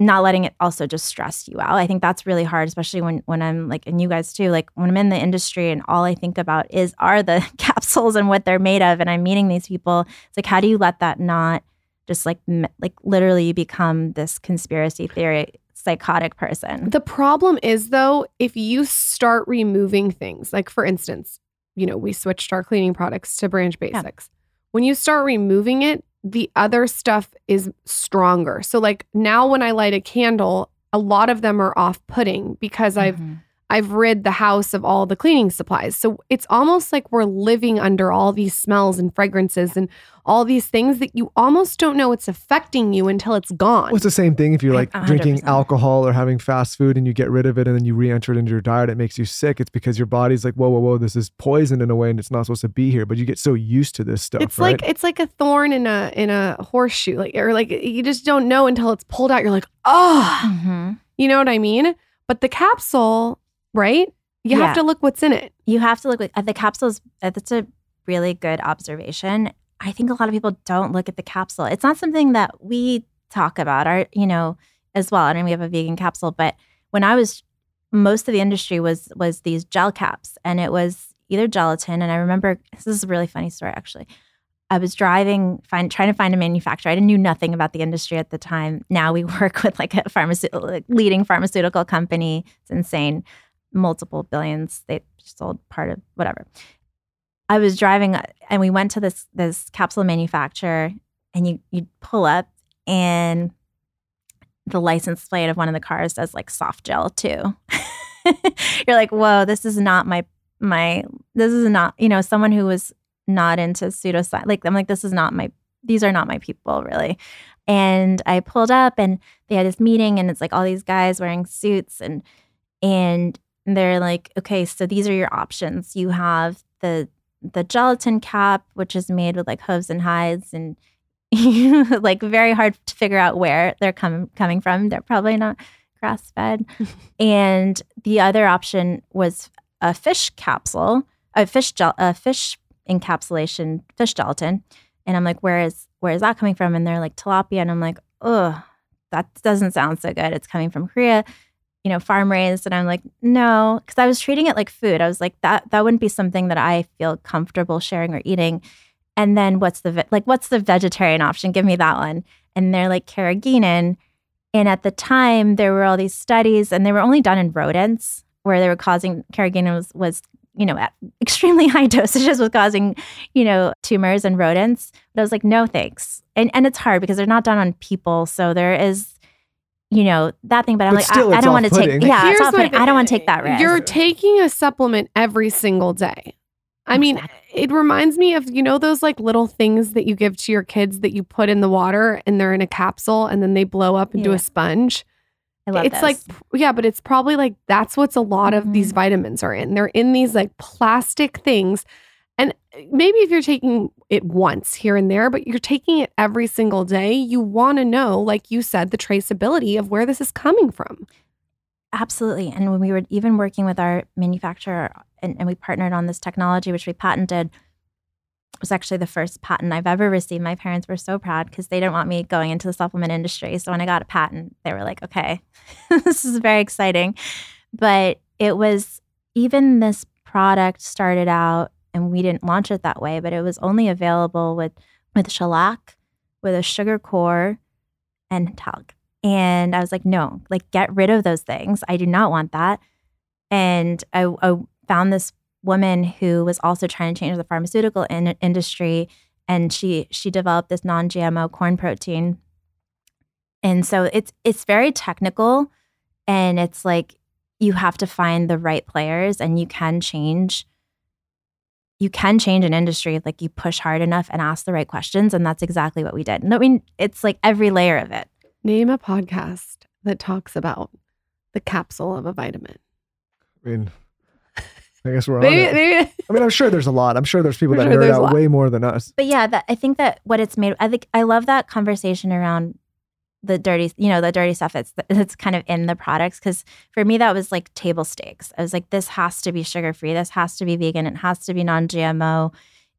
[0.00, 1.74] not letting it also just stress you out.
[1.74, 4.70] I think that's really hard, especially when when I'm like, and you guys too, like
[4.74, 8.28] when I'm in the industry and all I think about is are the capsules and
[8.28, 10.06] what they're made of, and I'm meeting these people.
[10.28, 11.62] It's like, how do you let that not
[12.08, 12.38] just like
[12.80, 15.52] like literally become this conspiracy theory
[15.82, 16.90] psychotic person?
[16.90, 21.40] The problem is though, if you start removing things, like for instance,
[21.76, 24.30] you know, we switched our cleaning products to Branch Basics.
[24.72, 28.60] When you start removing it, the other stuff is stronger.
[28.62, 32.96] So like now when I light a candle, a lot of them are off-putting because
[32.96, 33.38] I've Mhm.
[33.70, 35.96] I've rid the house of all the cleaning supplies.
[35.96, 39.88] So it's almost like we're living under all these smells and fragrances and
[40.26, 43.84] all these things that you almost don't know it's affecting you until it's gone.
[43.86, 46.76] Well, it's the same thing if you're like A hundred drinking alcohol or having fast
[46.76, 48.90] food and you get rid of it and then you re-enter it into your diet,
[48.90, 49.60] it makes you sick.
[49.60, 52.18] It's because your body's like, whoa, whoa, whoa, this is poison in a way and
[52.20, 53.06] it's not supposed to be here.
[53.06, 54.42] But you get so used to this stuff.
[54.42, 54.72] it's right?
[54.80, 58.24] like it's like a thorn in a in a horseshoe, like or like you just
[58.24, 59.42] don't know until it's pulled out.
[59.42, 60.98] You're like, oh, Mhm.
[61.16, 61.94] you know what I mean?
[62.28, 63.39] But the capsule,
[63.74, 64.12] right?
[64.44, 64.66] You Yeah.
[64.66, 65.52] have to look what's in it.
[65.66, 67.00] You have to look at the capsules.
[67.20, 67.66] That's a
[68.06, 69.52] really good observation.
[69.80, 71.64] I think a lot of people don't look at the capsule.
[71.66, 74.56] It's not something that we talk about, our, you know,
[74.94, 75.22] as well.
[75.22, 76.54] I mean, we have a vegan capsule, but
[76.90, 77.42] when I was,
[77.92, 82.02] most of the industry was was these gel caps, and it was either gelatin.
[82.02, 84.06] And I remember this is a really funny story, actually.
[84.72, 86.92] I was driving, find, trying to find a manufacturer.
[86.92, 88.84] I didn't knew nothing about the industry at the time.
[88.90, 92.44] Now we work with like a pharmaceutical, like leading pharmaceutical company.
[92.62, 93.24] It's insane,
[93.72, 94.84] multiple billions.
[94.86, 96.46] They sold part of whatever.
[97.48, 98.16] I was driving,
[98.48, 100.92] and we went to this this capsule manufacturer,
[101.34, 102.48] and you you pull up,
[102.86, 103.50] and
[104.66, 107.56] the license plate of one of the cars says like soft gel too.
[108.86, 110.24] You're like, whoa, this is not my
[110.60, 111.04] my.
[111.34, 112.92] This is not you know someone who was
[113.26, 114.46] not into pseudoscience.
[114.46, 115.50] Like I'm like, this is not my.
[115.82, 117.18] These are not my people really.
[117.66, 119.18] And I pulled up, and
[119.48, 122.22] they had this meeting, and it's like all these guys wearing suits, and
[122.82, 125.96] and they're like, okay, so these are your options.
[125.96, 127.08] You have the
[127.42, 130.76] the gelatin cap, which is made with like hooves and hides, and
[132.02, 134.88] like very hard to figure out where they're coming coming from.
[134.88, 135.56] They're probably not
[136.00, 136.64] grass fed.
[137.18, 139.50] and the other option was
[139.80, 141.02] a fish capsule,
[141.34, 142.58] a fish gel, a fish
[142.88, 144.64] encapsulation, fish gelatin.
[145.06, 146.74] And I'm like, where is where is that coming from?
[146.74, 148.62] And they're like tilapia, and I'm like, oh,
[149.12, 150.32] that doesn't sound so good.
[150.32, 151.24] It's coming from Korea
[151.84, 152.66] you know, farm raised.
[152.66, 155.00] And I'm like, no, because I was treating it like food.
[155.00, 158.62] I was like, that that wouldn't be something that I feel comfortable sharing or eating.
[159.16, 161.52] And then what's the ve- like, what's the vegetarian option?
[161.52, 162.24] Give me that one.
[162.54, 163.96] And they're like carrageenan.
[164.52, 167.52] And at the time, there were all these studies, and they were only done in
[167.52, 170.22] rodents, where they were causing carrageenan was was
[170.56, 172.96] you know at extremely high dosages was causing
[173.32, 174.92] you know tumors in rodents.
[175.14, 176.22] But I was like, no thanks.
[176.36, 179.19] And and it's hard because they're not done on people, so there is
[179.90, 181.80] you know that thing but i'm But like still, I, I don't want to take
[181.80, 182.02] off-putting.
[182.02, 182.74] yeah it's Here's my off-putting.
[182.76, 186.34] i don't want to take that risk You're taking a supplement every single day.
[186.86, 187.62] I mean, Exactly.
[187.62, 190.64] it reminds me of, you know, those like little things that you give to your
[190.64, 193.62] kids that you put in the water and they're in a capsule and then they
[193.62, 194.36] blow up into Yeah.
[194.36, 195.04] a sponge.
[195.68, 195.86] i love that.
[195.86, 196.02] it's those.
[196.28, 198.72] like, yeah, but it's probably like that's what's a lot of Mm-hmm.
[198.72, 199.74] these vitamins are in.
[199.74, 201.84] They're in these like plastic things.
[202.90, 206.84] Maybe if you're taking it once here and there, but you're taking it every single
[206.84, 210.70] day, you want to know, like you said, the traceability of where this is coming
[210.70, 211.06] from.
[211.92, 212.48] Absolutely.
[212.48, 216.20] And when we were even working with our manufacturer and, and we partnered on this
[216.20, 217.50] technology, which we patented,
[218.60, 220.44] was actually the first patent I've ever received.
[220.44, 223.56] My parents were so proud because they didn't want me going into the supplement industry.
[223.58, 225.40] So when I got a patent, they were like, okay,
[225.88, 227.16] this is very exciting.
[227.72, 229.00] But it was
[229.34, 233.58] even this product started out and we didn't launch it that way, but it was
[233.58, 234.72] only available with
[235.14, 235.96] with shellac,
[236.42, 237.58] with a sugar core,
[238.30, 238.94] and talc.
[239.22, 241.84] And I was like, no, like get rid of those things.
[241.88, 242.80] I do not want that.
[243.50, 245.32] And I, I found this
[245.62, 249.08] woman who was also trying to change the pharmaceutical in- industry,
[249.46, 252.38] and she she developed this non-GMO corn protein.
[253.62, 255.70] And so it's it's very technical,
[256.26, 257.16] and it's like
[257.58, 260.66] you have to find the right players, and you can change.
[262.00, 264.88] You can change an industry if like you push hard enough and ask the right
[264.88, 266.42] questions, and that's exactly what we did.
[266.42, 268.26] And I mean, it's like every layer of it.
[268.64, 270.90] Name a podcast that talks about
[271.52, 272.78] the capsule of a vitamin.
[273.64, 273.90] I mean,
[275.04, 275.74] I guess we're on Maybe, it.
[275.74, 277.16] maybe I mean, I'm sure there's a lot.
[277.16, 279.12] I'm sure there's people For that sure nerd out way more than us.
[279.14, 282.32] But yeah, that I think that what it's made, I think I love that conversation
[282.32, 282.78] around
[283.42, 286.38] the dirty, you know, the dirty stuff that's that's kind of in the products.
[286.38, 288.52] Because for me, that was like table stakes.
[288.58, 290.12] I was like, this has to be sugar free.
[290.12, 291.06] This has to be vegan.
[291.06, 292.52] It has to be non GMO.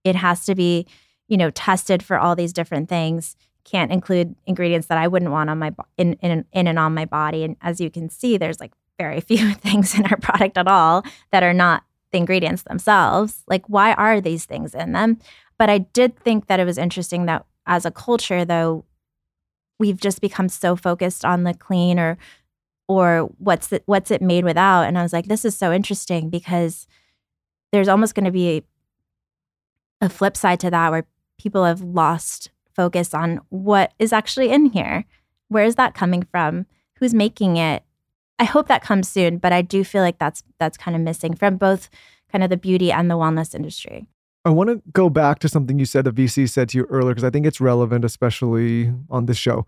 [0.03, 0.87] It has to be,
[1.27, 3.35] you know, tested for all these different things.
[3.63, 7.05] Can't include ingredients that I wouldn't want on my in in in and on my
[7.05, 7.43] body.
[7.43, 11.03] And as you can see, there's like very few things in our product at all
[11.31, 13.43] that are not the ingredients themselves.
[13.47, 15.19] Like, why are these things in them?
[15.57, 18.83] But I did think that it was interesting that as a culture, though,
[19.81, 22.17] we've just become so focused on the clean or
[22.87, 24.83] or what's it what's it made without.
[24.83, 26.87] And I was like, this is so interesting because
[27.71, 28.63] there's almost going to be
[29.99, 31.07] a flip side to that where
[31.39, 35.05] people have lost focus on what is actually in here.
[35.47, 36.67] Where is that coming from?
[36.99, 37.83] Who's making it?
[38.37, 41.33] I hope that comes soon, but I do feel like that's that's kind of missing
[41.33, 41.89] from both
[42.31, 44.05] kind of the beauty and the wellness industry.
[44.43, 47.11] I want to go back to something you said a VC said to you earlier
[47.11, 49.67] because I think it's relevant, especially on this show.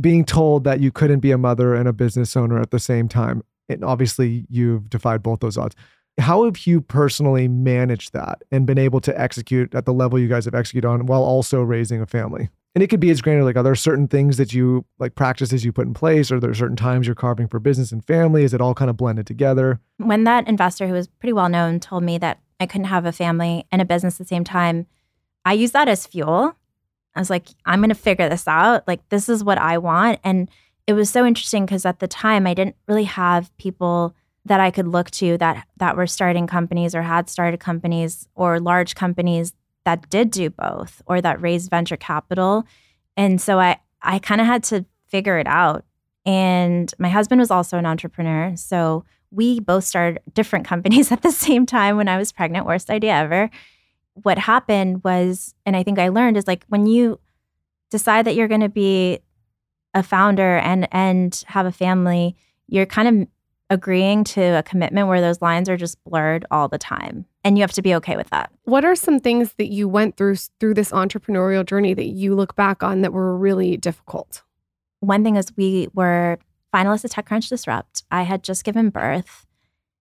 [0.00, 3.08] Being told that you couldn't be a mother and a business owner at the same
[3.08, 3.42] time.
[3.68, 5.76] And obviously, you've defied both those odds.
[6.18, 10.26] How have you personally managed that and been able to execute at the level you
[10.26, 12.48] guys have executed on while also raising a family?
[12.74, 15.64] And it could be as granular like, are there certain things that you like practices
[15.64, 16.32] you put in place?
[16.32, 18.44] Are there certain times you're carving for business and family?
[18.44, 19.80] Is it all kind of blended together?
[19.98, 23.12] When that investor who was pretty well known told me that I couldn't have a
[23.12, 24.86] family and a business at the same time,
[25.44, 26.54] I used that as fuel.
[27.14, 28.86] I was like, I'm going to figure this out.
[28.86, 30.20] Like, this is what I want.
[30.22, 30.50] And
[30.86, 34.70] it was so interesting because at the time, I didn't really have people that I
[34.70, 39.52] could look to that that were starting companies or had started companies or large companies
[39.84, 42.64] that did do both or that raised venture capital.
[43.16, 45.84] And so I I kind of had to figure it out.
[46.24, 51.32] And my husband was also an entrepreneur, so we both started different companies at the
[51.32, 52.66] same time when I was pregnant.
[52.66, 53.50] Worst idea ever.
[54.14, 57.20] What happened was, and I think I learned is like when you
[57.90, 59.20] decide that you're going to be
[59.94, 63.28] a founder and and have a family, you're kind of
[63.70, 67.62] agreeing to a commitment where those lines are just blurred all the time and you
[67.62, 70.72] have to be okay with that What are some things that you went through through
[70.72, 74.42] this entrepreneurial journey that you look back on that were really difficult?
[75.00, 76.38] one thing is we were
[76.74, 78.02] finalists at TechCrunch Disrupt.
[78.10, 79.46] I had just given birth.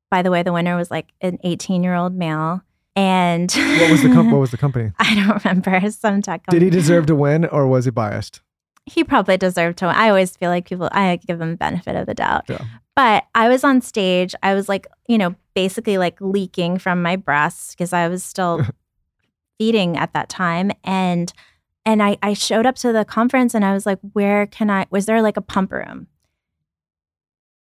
[0.09, 2.61] By the way, the winner was like an 18 year old male.
[2.95, 4.91] And What was the com- what was the company?
[4.97, 6.45] I don't remember some tech.
[6.45, 6.59] company.
[6.59, 8.41] Did he deserve to win or was he biased?
[8.86, 9.88] He probably deserved to.
[9.88, 9.95] win.
[9.95, 10.89] I always feel like people.
[10.91, 12.45] I give them benefit of the doubt.
[12.47, 12.63] Yeah.
[12.95, 14.34] But I was on stage.
[14.41, 18.61] I was like, you know, basically like leaking from my breasts because I was still
[19.59, 21.32] feeding at that time, and
[21.86, 24.86] and I I showed up to the conference and I was like, where can I?
[24.89, 26.07] Was there like a pump room?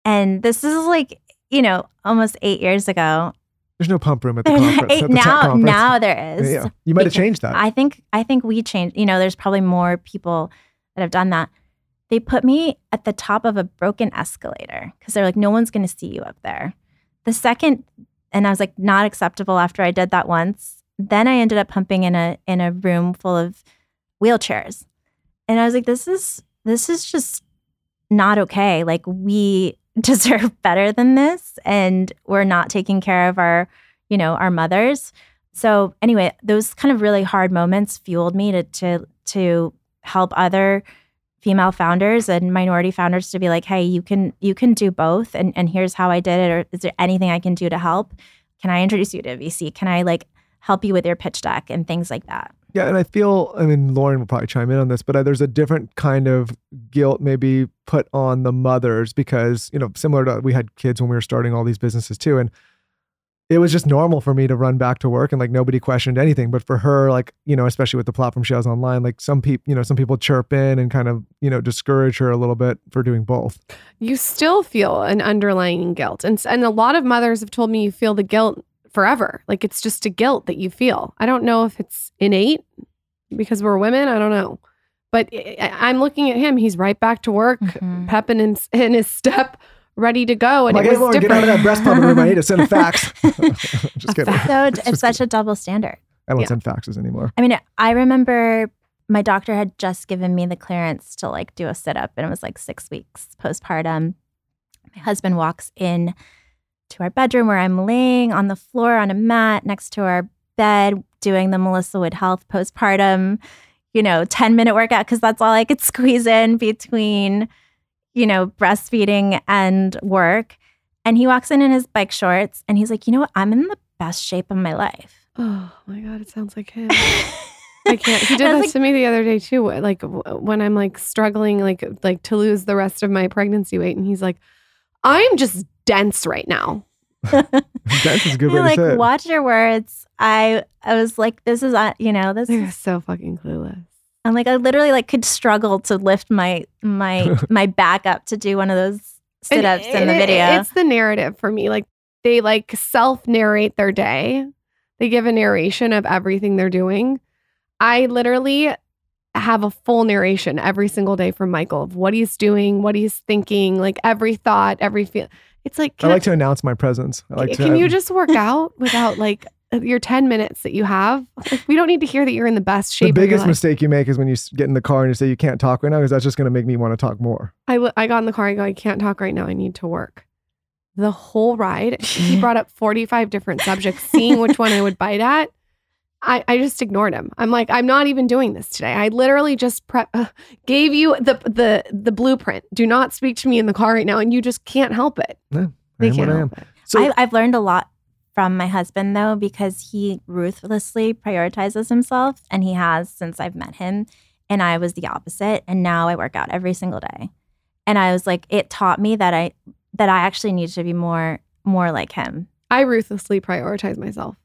[0.05, 1.21] And this is like,
[1.51, 3.33] you know, almost eight years ago.
[3.79, 4.93] There's no pump room at the conference.
[4.93, 5.65] eight- at the now, conference.
[5.65, 6.53] now there is.
[6.53, 7.55] Yeah, you might have changed that.
[7.57, 8.97] I think I think we changed.
[8.97, 10.51] You know, there's probably more people
[10.97, 11.49] that have done that.
[12.09, 15.71] They put me at the top of a broken escalator because they're like, no one's
[15.71, 16.75] going to see you up there.
[17.25, 17.85] The second,
[18.33, 19.59] and I was like, not acceptable.
[19.59, 23.15] After I did that once, then I ended up pumping in a in a room
[23.15, 23.63] full of
[24.23, 24.85] wheelchairs,
[25.49, 27.43] and I was like, this is this is just
[28.11, 28.85] not okay.
[28.85, 33.69] Like we deserve better than this, and we're not taking care of our,
[34.09, 35.13] you know, our mothers.
[35.53, 39.73] So anyway, those kind of really hard moments fueled me to to to
[40.03, 40.83] help other
[41.41, 45.35] female founders and minority founders to be like, hey, you can you can do both
[45.35, 47.79] and, and here's how I did it, or is there anything I can do to
[47.79, 48.13] help?
[48.61, 49.75] Can I introduce you to VC?
[49.75, 50.27] Can I like
[50.61, 52.55] help you with your pitch deck and things like that?
[52.73, 55.23] Yeah, and I feel, I mean, Lauryn will probably chime in on this, but uh,
[55.23, 56.51] there's a different kind of
[56.91, 61.11] guilt maybe put on the mothers because, you know, similar to we had kids when
[61.11, 62.39] we were starting all these businesses too.
[62.39, 62.51] And
[63.51, 66.17] it was just normal for me to run back to work and like nobody questioned
[66.17, 66.53] anything.
[66.53, 69.43] But for her, like, you know, especially with the platform she has online, like some
[69.43, 72.37] people, you know, some people chirp in and kind of, you know, discourage her a
[72.37, 73.59] little bit for doing both.
[73.99, 76.23] You still feel an underlying guilt.
[76.23, 79.43] And, and a lot of mothers have told me you feel the guilt forever.
[79.49, 81.15] Like it's just a guilt that you feel.
[81.19, 82.61] I don't know if it's innate
[83.37, 84.09] because we're women.
[84.09, 84.59] I don't know.
[85.13, 86.57] But I- I- I'm looking at him.
[86.57, 88.07] He's right back to work, Mhm.
[88.09, 89.57] pep in, his- in his step,
[89.97, 90.67] ready to go.
[90.69, 92.19] And like, it hey, was Lauryn, get out of that breast pump room.
[92.19, 93.13] I need to send a fax.
[93.99, 94.35] just kidding.
[94.47, 95.25] So it's, Just it's such kidding.
[95.25, 95.97] a double standard.
[96.29, 96.47] I don't Yeah.
[96.47, 97.33] send faxes anymore.
[97.37, 98.71] I mean, I remember
[99.09, 102.25] my doctor had just given me the clearance to like do a sit up, and
[102.25, 104.15] it was like six weeks postpartum.
[104.95, 106.15] My husband walks in
[106.91, 110.29] to our bedroom where I'm laying on the floor on a mat next to our
[110.57, 113.39] bed doing the Melissa Wood Health postpartum,
[113.93, 117.49] you know, 10 minute workout because that's all I could squeeze in between,
[118.15, 120.57] you know, breastfeeding and work.
[121.05, 123.31] And he walks in in his bike shorts and he's like, you know what?
[123.35, 125.17] I'm in the best shape of my life.
[125.39, 126.91] Oh my God, it sounds like him.
[127.87, 128.23] I can't.
[128.23, 129.71] He did that like, to me the other day too.
[129.71, 133.97] Like when I'm like struggling, like like to lose the rest of my pregnancy weight,
[133.97, 134.37] and he's like,
[135.03, 136.85] "I'm just dense right now."
[137.23, 138.99] That's a good way You're to like, say it.
[138.99, 140.07] watch your words.
[140.19, 143.85] I I was like, this is uh, you know, this They're is so fucking clueless.
[144.25, 148.37] I'm like I literally like could struggle to lift my my my back up to
[148.37, 149.01] do one of those
[149.43, 150.61] sit ups in the it- video.
[150.61, 151.69] It's the narrative for me.
[151.69, 151.87] Like
[152.25, 154.47] they like self narrate their day.
[154.99, 157.21] They give a narration of everything they're doing.
[157.81, 158.75] I literally
[159.35, 163.19] have a full narration every single day from Michael of what he's doing, what he's
[163.27, 165.29] thinking, like every thought, every feel.
[165.65, 167.25] It's like, I can, like to announce my presence.
[167.31, 170.73] I like to can you just work out without like uh, your 10 minutes that
[170.73, 171.25] you have.
[171.37, 173.15] Like, we don't need to hear that you're in the best shape.
[173.15, 175.29] the biggest mistake you make is when you get in the car and you say
[175.29, 177.21] you can't talk right now because that's just going to make me want to talk
[177.21, 177.55] more.
[177.69, 178.49] I, w- I got in the car.
[178.49, 179.47] I go, I can't talk right now.
[179.47, 180.27] I need to work.
[180.97, 185.21] The whole ride, he brought up 45 different subjects, seeing which one I would bite
[185.21, 185.51] at.
[186.23, 187.33] I, I just ignored him.
[187.39, 188.93] I'm like, I'm not even doing this today.
[188.93, 190.27] I literally just pre- uh,
[190.67, 192.65] gave you the the the blueprint.
[192.75, 195.19] Do not speak to me in the car right now, and you just can't help
[195.19, 195.39] it.
[195.55, 195.69] I
[195.99, 196.53] They am what can't I am.
[196.85, 197.89] So I, I've learned a lot
[198.35, 203.77] from my husband though because he ruthlessly prioritizes himself, and he has since I've met
[203.77, 204.07] him.
[204.51, 207.31] And I was the opposite, and now I work out every single day.
[207.87, 209.53] And I was like, it taught me that I
[209.95, 212.49] that I actually need to be more more like him.
[212.71, 214.37] I ruthlessly prioritize myself.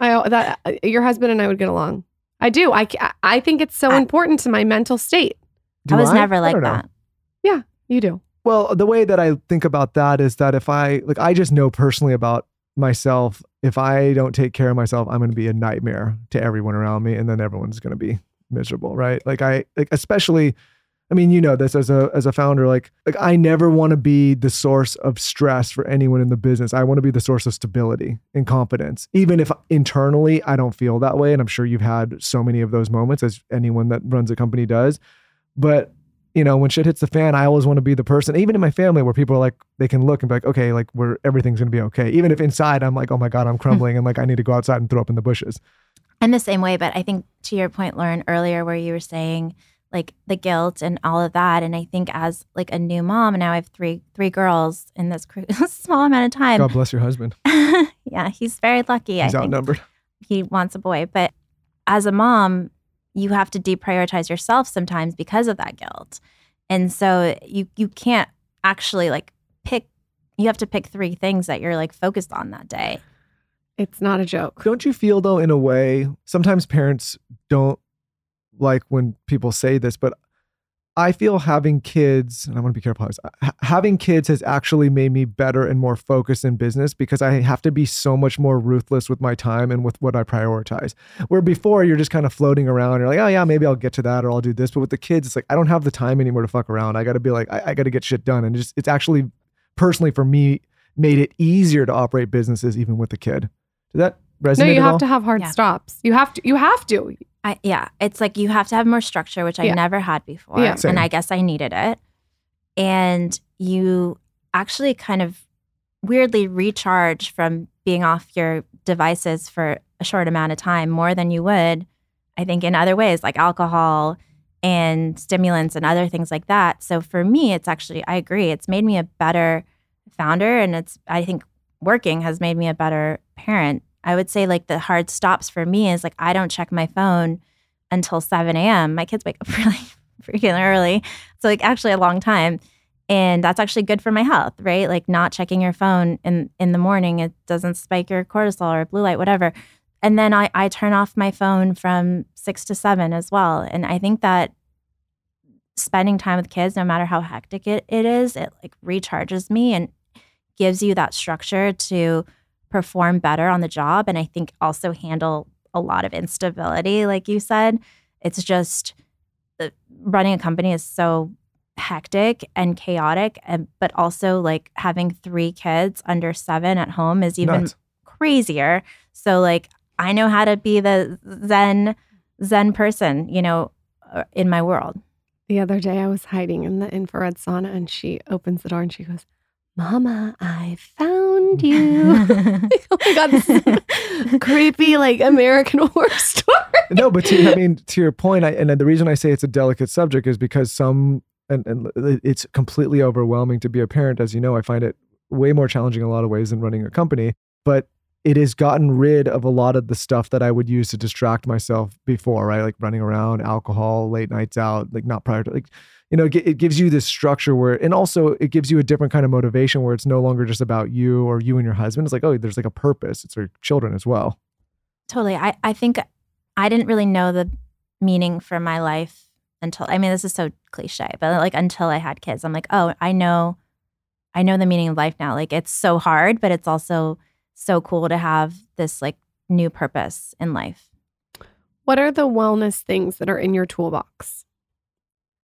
[0.00, 2.04] I that uh, your husband and I would get along.
[2.40, 2.72] I do.
[2.72, 2.86] I
[3.22, 5.36] I think it's so I- important to my mental state.
[5.86, 6.88] do I was never like that.
[7.42, 8.20] Yeah, You do.
[8.44, 11.50] Well, the way that I think about that is that if I like, I just
[11.52, 13.42] know personally about myself.
[13.62, 16.74] If I don't take care of myself, I'm going to be a nightmare to everyone
[16.74, 18.18] around me, and then everyone's going to be
[18.50, 19.24] miserable, right?
[19.26, 20.54] Like I, like especially,
[21.10, 22.66] I mean, you know this as a as a founder.
[22.66, 26.36] Like, like I never want to be the source of stress for anyone in the
[26.36, 26.72] business.
[26.72, 30.74] I want to be the source of stability and confidence, even if internally I don't
[30.74, 31.32] feel that way.
[31.32, 34.36] And I'm sure you've had so many of those moments, as anyone that runs a
[34.36, 34.98] company does.
[35.56, 35.92] But
[36.34, 38.56] you know, when shit hits the fan, I always want to be the person, even
[38.56, 40.92] in my family, where people are like, they can look and be like, okay, like
[40.94, 42.10] we're everything's gonna be okay.
[42.10, 44.42] Even if inside I'm like, oh my god, I'm crumbling, and like I need to
[44.42, 45.60] go outside and throw up in the bushes.
[46.20, 49.00] I'm the same way, but I think to your point, Lauryn, earlier where you were
[49.00, 49.54] saying
[49.94, 53.34] like the guilt and all of that, and I think as like a new mom,
[53.36, 56.58] now I have three three girls in this cr- small amount of time.
[56.58, 57.34] God bless your husband.
[57.46, 59.20] yeah, he's very lucky.
[59.22, 59.80] I He's think outnumbered.
[60.20, 61.32] he wants a boy, but
[61.86, 62.70] as a mom,
[63.14, 66.18] you have to deprioritize yourself sometimes because of that guilt,
[66.68, 68.28] and so you you can't
[68.64, 69.32] actually like
[69.64, 69.86] pick.
[70.36, 72.98] You have to pick three things that you're like focused on that day.
[73.78, 74.64] It's not a joke.
[74.64, 77.16] Don't you feel though, in a way, sometimes parents
[77.48, 77.78] don't
[78.58, 80.14] like when people say this, but
[80.96, 83.06] I feel having kids, and I want to be careful.
[83.06, 87.20] Uh, ha- Having kids has actually made me better and more focused in business because
[87.20, 90.22] I have to be so much more ruthless with my time and with what I
[90.22, 90.94] prioritize.
[91.26, 93.92] Where before you're just kind of floating around, you're like, oh yeah, maybe I'll get
[93.94, 94.70] to that or I'll do this.
[94.70, 96.96] But with the kids, it's like I don't have the time anymore to fuck around.
[96.96, 98.88] I got to be like, I, I got to get shit done, and just it's
[98.88, 99.30] actually
[99.74, 100.60] personally for me
[100.96, 103.50] made it easier to operate businesses even with the kid.
[103.90, 104.58] Did that resonate?
[104.58, 104.98] No, you at have all?
[105.00, 105.50] to have hard Yeah.
[105.50, 105.98] stops.
[106.02, 106.40] You have to.
[106.46, 107.16] You have to.
[107.42, 109.74] I yeah, it's like you have to have more structure, which I Yeah.
[109.74, 110.76] never had before, Yeah.
[110.84, 111.98] And I guess I needed it.
[112.76, 114.18] And you
[114.52, 115.40] actually kind of
[116.02, 121.30] weirdly recharge from being off your devices for a short amount of time more than
[121.30, 121.86] you would,
[122.36, 124.16] I think, in other ways like alcohol
[124.62, 126.82] and stimulants and other things like that.
[126.82, 129.64] So for me, it's actually I agree, it's made me a better
[130.16, 131.44] founder, and it's I think
[131.80, 133.82] working has made me a better parent.
[134.04, 136.86] I would say like the hard stops for me is like I don't check my
[136.86, 137.40] phone
[137.90, 138.94] until 7 a.m.
[138.94, 139.78] My kids wake up really
[140.22, 141.02] freaking early.
[141.40, 142.60] So like actually a long time.
[143.08, 144.88] And that's actually good for my health, right?
[144.88, 148.84] Like not checking your phone in in the morning, it doesn't spike your cortisol or
[148.84, 149.52] blue light, whatever.
[150.02, 153.60] And then I, I turn off my phone from six to seven as well.
[153.60, 154.52] And I think that
[155.76, 159.72] spending time with kids, no matter how hectic it, it is, it like recharges me
[159.72, 159.88] and
[160.56, 162.24] gives you that structure to
[162.74, 167.28] perform better on the job and I think also handle a lot of instability like
[167.28, 167.78] you said.
[168.20, 168.94] It's just
[169.60, 169.68] uh,
[170.02, 171.30] running a company is so
[171.76, 177.38] hectic and chaotic and but also like having 3 kids under 7 at home is
[177.38, 177.76] even Nuts.
[178.04, 178.82] crazier.
[179.12, 179.68] So like
[180.00, 181.94] I know how to be the zen
[182.42, 183.70] zen person, you know,
[184.12, 185.00] uh, in my world.
[185.48, 188.82] The other day, I was hiding in the infrared sauna, and she opens the door
[188.82, 189.26] and she goes,
[189.76, 191.13] "Mama, I found
[191.62, 192.02] you."
[192.90, 196.58] oh my god, this is creepy, like American Horror Story.
[196.90, 199.44] no, but to, I mean, to your point, I, and the reason I say it's
[199.44, 201.90] a delicate subject is because some, and, and
[202.22, 204.20] it's completely overwhelming to be a parent.
[204.20, 204.96] As you know, I find it
[205.30, 207.34] way more challenging in a lot of ways than running a company.
[207.64, 207.88] But
[208.24, 210.96] it has gotten rid of a lot of the stuff that I would use to
[210.96, 212.62] distract myself before, right?
[212.62, 215.66] Like running around, alcohol, late nights out, like not prior to, like,
[216.10, 219.12] you know, it, gives you this structure where, and also it gives you a different
[219.12, 222.06] kind of motivation where it's no longer just about you or you and your husband.
[222.06, 223.24] It's like, oh, there's like a purpose.
[223.24, 224.38] It's for children as well.
[225.08, 225.34] Totally.
[225.34, 225.98] I, I think
[226.56, 227.50] I didn't really know the
[228.00, 229.28] meaning for my life
[229.60, 232.44] until I mean this is so cliche, but like until I had kids.
[232.44, 233.56] I'm like, oh, I know
[234.34, 235.34] I know the meaning of life now.
[235.34, 237.18] Like it's so hard, but it's also
[237.54, 239.16] so cool to have this like
[239.48, 240.90] new purpose in life.
[241.84, 244.44] What are the wellness things that are in your toolbox?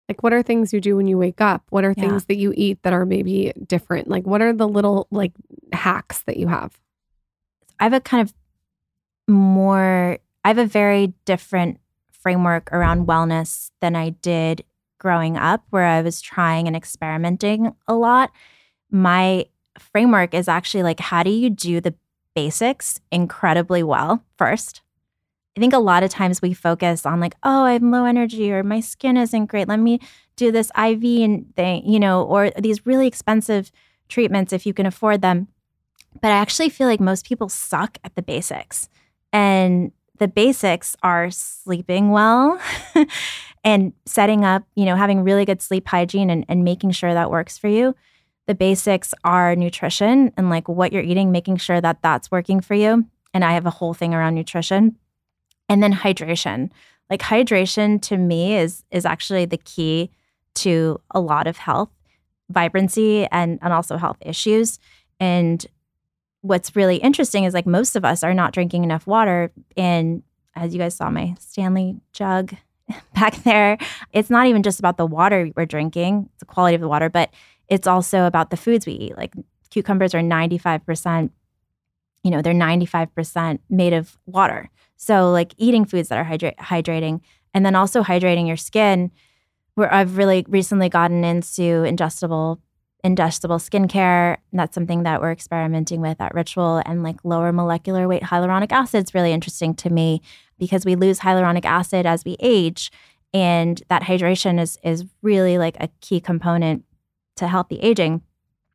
[0.09, 1.65] Like, what are things you do when you wake up?
[1.71, 2.03] What are Yeah.
[2.05, 4.09] things that you eat that are maybe different?
[4.09, 5.33] Like, what are the little like
[5.73, 6.79] hacks that you have?
[7.81, 8.33] I have a kind of
[9.29, 11.79] more, I have a very different
[12.13, 14.65] framework around wellness than I did
[14.99, 18.31] growing up, where I was trying and experimenting a lot.
[18.91, 19.47] My
[19.79, 21.95] framework is actually like, how do you do the
[22.35, 24.83] basics incredibly well first?
[25.57, 28.63] I think a lot of times we focus on like, oh, I'm low energy or
[28.63, 29.69] my skin isn't great.
[29.69, 30.01] Let me
[30.37, 33.73] do this IV and thing, you know, or these really expensive
[34.09, 35.49] treatments if you can afford them.
[36.21, 38.89] But I actually feel like most people suck at the basics.
[39.33, 42.61] And the basics are sleeping well
[43.65, 47.31] and setting up, you know, having really good sleep hygiene and, and making sure that
[47.31, 47.95] works for you.
[48.47, 52.75] The basics are nutrition and like what you're eating, making sure that that's working for
[52.75, 53.07] you.
[53.35, 54.97] And I have a whole thing around nutrition.
[55.69, 56.71] And then hydration.
[57.11, 60.11] Like hydration to me is is actually the key
[60.57, 61.91] to a lot of health
[62.49, 64.79] vibrancy and and also health issues.
[65.19, 65.65] And
[66.43, 69.51] what's really interesting is like most of us are not drinking enough water.
[69.77, 70.23] And
[70.57, 72.55] as you guys saw my stanley jug
[73.15, 73.79] back there
[74.13, 77.09] it's not even just about the water we're drinking it's the quality of the water
[77.09, 77.31] but
[77.69, 79.35] it's also about the foods we eat like
[79.71, 81.31] cucumbers are 95%
[82.23, 87.21] you know they're 95% made of water so, like eating foods that are hydra- hydrating
[87.55, 89.11] and then also hydrating your skin.
[89.75, 92.61] Where I've really recently gotten into ingestible
[93.05, 94.39] ingestible skincare.
[94.51, 98.73] And that's something that we're experimenting with at Ritual and like lower molecular weight hyaluronic
[98.73, 100.23] acid is really interesting to me
[100.59, 102.91] because we lose hyaluronic acid as we age.
[103.35, 106.85] And that hydration is is really like a key component
[107.37, 108.23] to healthy aging.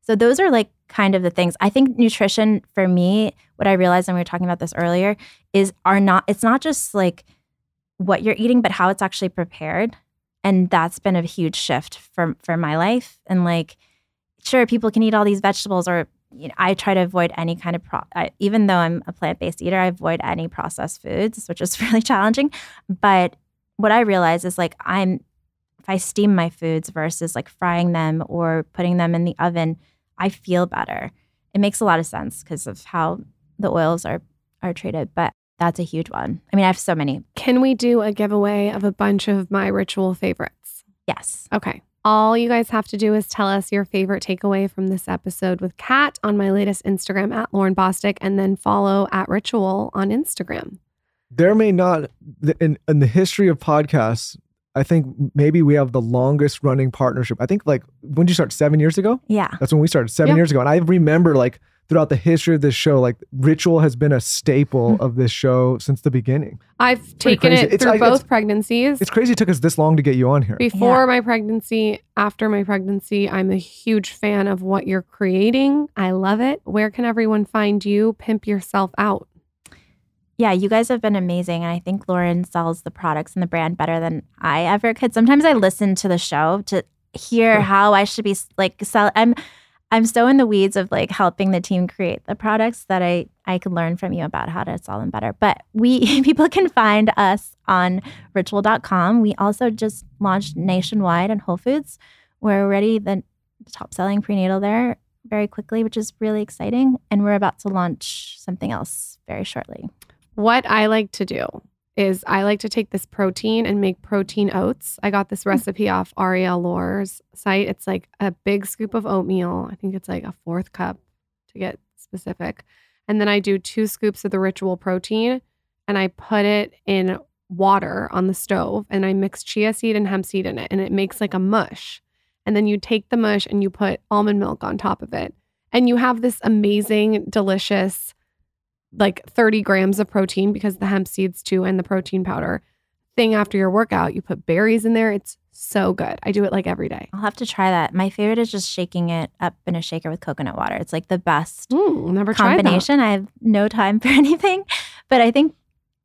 [0.02, 1.56] So those are like kind of the things.
[1.62, 5.16] I think nutrition for me, what I realized when we were talking about this earlier,
[5.54, 7.24] is are not it's not just like
[7.98, 9.96] what you're eating, but how it's actually prepared.
[10.44, 13.20] And that's been a huge shift for for my life.
[13.28, 13.78] And like,
[14.44, 17.56] sure, people can eat all these vegetables, or you know, I try to avoid any
[17.56, 18.02] kind of pro.
[18.16, 21.80] I, even though I'm a plant based eater, I avoid any processed foods, which is
[21.82, 22.52] really challenging.
[22.90, 23.36] But
[23.78, 25.24] what I realize is like I'm
[25.82, 29.78] if I steam my foods versus like frying them or putting them in the oven,
[30.18, 31.12] I feel better.
[31.54, 33.22] It makes a lot of sense because of how
[33.58, 34.22] the oils are
[34.64, 36.40] are treated, but that's a huge one.
[36.54, 37.24] I mean, I have so many.
[37.36, 40.84] Can we do a giveaway of a bunch of my ritual favorites?
[41.08, 41.48] Yes.
[41.52, 41.82] Okay.
[42.06, 45.62] All you guys have to do is tell us your favorite takeaway from this episode
[45.62, 50.10] with Kat on my latest Instagram at Lauryn Bosstick and then follow at Ritual on
[50.10, 50.78] Instagram.
[51.30, 52.12] There may not,
[52.60, 54.38] in, in the history of podcasts,
[54.76, 55.06] I think
[55.36, 57.38] maybe we have the longest running partnership.
[57.42, 58.54] I think like when did you start?
[58.54, 59.20] Seven years ago?
[59.28, 59.50] Yeah.
[59.60, 60.40] That's when we started seven Yeah.
[60.42, 60.60] years ago.
[60.60, 61.60] And I remember like
[61.90, 65.00] throughout the history of this show, like ritual has been a staple mm.
[65.02, 66.58] of this show since the beginning.
[66.80, 69.02] I've pretty taken it It's through like- both it's- pregnancies.
[69.02, 70.56] It's crazy it took us this long to get you on here.
[70.56, 71.06] Before Yeah.
[71.08, 75.90] my pregnancy, after my pregnancy, I'm a huge fan of what you're creating.
[75.98, 76.62] I love it.
[76.64, 78.14] Where can everyone find you?
[78.20, 79.28] Pimp yourself out.
[80.42, 81.64] Yeah, you guys have been amazing.
[81.64, 85.14] And I think Lauryn sells the products and the brand better than I ever could.
[85.14, 86.84] Sometimes I listen to the show to
[87.14, 89.36] hear how I should be like sell I'm
[89.92, 93.28] I'm so in the weeds of like helping the team create the products that I
[93.46, 95.34] I could learn from you about how to sell them better.
[95.34, 98.02] But we people can find us on
[98.34, 99.22] ritual.com.
[99.22, 102.00] We also just launched nationwide on Whole Foods.
[102.40, 103.22] We're already the
[103.72, 106.98] top selling prenatal there very quickly, which is really exciting.
[107.12, 109.88] And we're about to launch something else very shortly.
[110.42, 111.46] What I like to do
[111.96, 114.98] is I like to take this protein and make protein oats.
[115.04, 115.52] I got this mm.
[115.52, 117.68] recipe off Ariel Lore's site.
[117.68, 119.70] It's like a big scoop of oatmeal.
[119.72, 120.98] I think it's like a fourth cup
[121.50, 122.64] to get specific.
[123.08, 125.42] And then I do two scoops of the ritual protein
[125.88, 130.08] and I put it in water on the stove and I mix chia seed and
[130.08, 132.02] hemp seed in it and it makes like a mush.
[132.48, 135.36] And then you take the mush and you put almond milk on top of it.
[135.72, 138.16] And you have this amazing, delicious,
[138.94, 142.62] like 30 grams of protein because the hemp seeds too and the protein powder
[143.16, 144.14] thing after your workout.
[144.14, 145.12] You put berries in there.
[145.12, 146.18] It's so good.
[146.24, 147.10] I do it like every day.
[147.14, 147.94] I'll have to try that.
[147.94, 150.76] My favorite is just shaking it up in a shaker with coconut water.
[150.76, 153.00] It's like the best Mm, never combination.
[153.00, 154.64] I have no time for anything,
[155.10, 155.56] but I think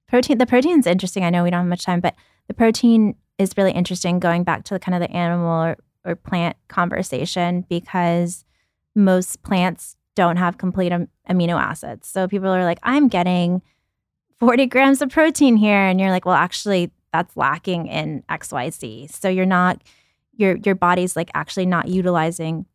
[0.08, 0.38] protein.
[0.38, 1.24] The protein's interesting.
[1.24, 2.14] I know we don't have much time, but
[2.48, 4.18] the protein is really interesting.
[4.18, 8.44] Going back to the kind of the animal or, or plant conversation because
[8.94, 12.08] most plants don't have complete am- amino acids.
[12.08, 13.62] So people are like, I'm getting
[14.40, 18.70] 40 grams of protein here, and you're like, well, actually, that's lacking in X, Y,
[18.70, 19.08] Z.
[19.12, 19.80] So you're not
[20.36, 22.66] your your body's like actually not utilizing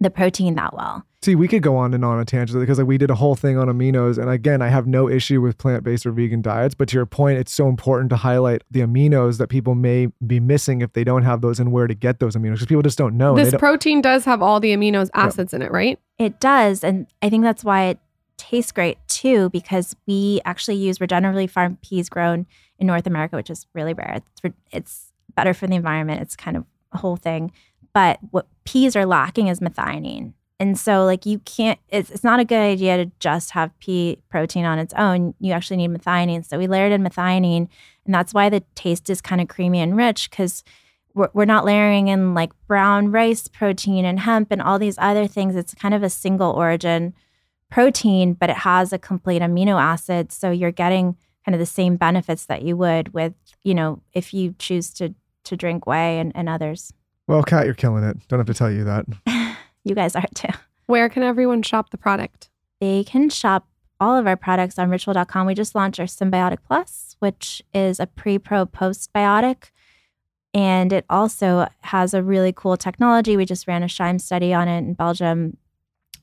[0.00, 1.04] the protein that well.
[1.26, 3.34] See, we could go on and on a tangent because like we did a whole
[3.34, 6.76] thing on aminos, and again, I have no issue with plant-based or vegan diets.
[6.76, 10.38] But to your point, it's so important to highlight the aminos that people may be
[10.38, 12.96] missing if they don't have those, and where to get those aminos because people just
[12.96, 13.34] don't know.
[13.34, 15.98] This don't, protein does have all the aminos acids in it, right?
[16.16, 16.84] It does.
[16.84, 17.98] And I think that's why it
[18.36, 22.46] tastes great too because we actually use regeneratively farmed peas grown
[22.78, 24.22] in North America, which is really rare.
[24.44, 26.22] It's it's better for the environment.
[26.22, 27.50] It's kind of a whole thing.
[27.92, 30.34] But what peas are lacking is methionine.
[30.58, 34.18] And so like you can't it's it's not a good idea to just have pea
[34.30, 35.34] protein on its own.
[35.38, 36.44] You actually need methionine.
[36.44, 37.68] So we layered in methionine
[38.04, 40.64] and that's why the taste is kind of creamy and rich cuz
[41.14, 45.26] we're, we're not layering in like brown rice protein and hemp and all these other
[45.26, 45.56] things.
[45.56, 47.14] It's kind of a single origin
[47.70, 50.32] protein, but it has a complete amino acid.
[50.32, 54.32] So you're getting kind of the same benefits that you would with, you know, if
[54.32, 56.92] you choose to to drink whey and, and others.
[57.28, 58.16] Well, Kat, you're killing it.
[58.28, 59.06] Don't have to tell you that.
[59.86, 60.48] You guys are too.
[60.86, 62.50] Where can everyone shop the product?
[62.80, 63.68] They can shop
[64.00, 65.46] all of our products on ritual.com.
[65.46, 69.70] We just launched our Synbiotic Plus, which is a pre pro postbiotic.
[70.52, 73.36] And it also has a really cool technology.
[73.36, 75.56] We just ran a Shime study on it in Belgium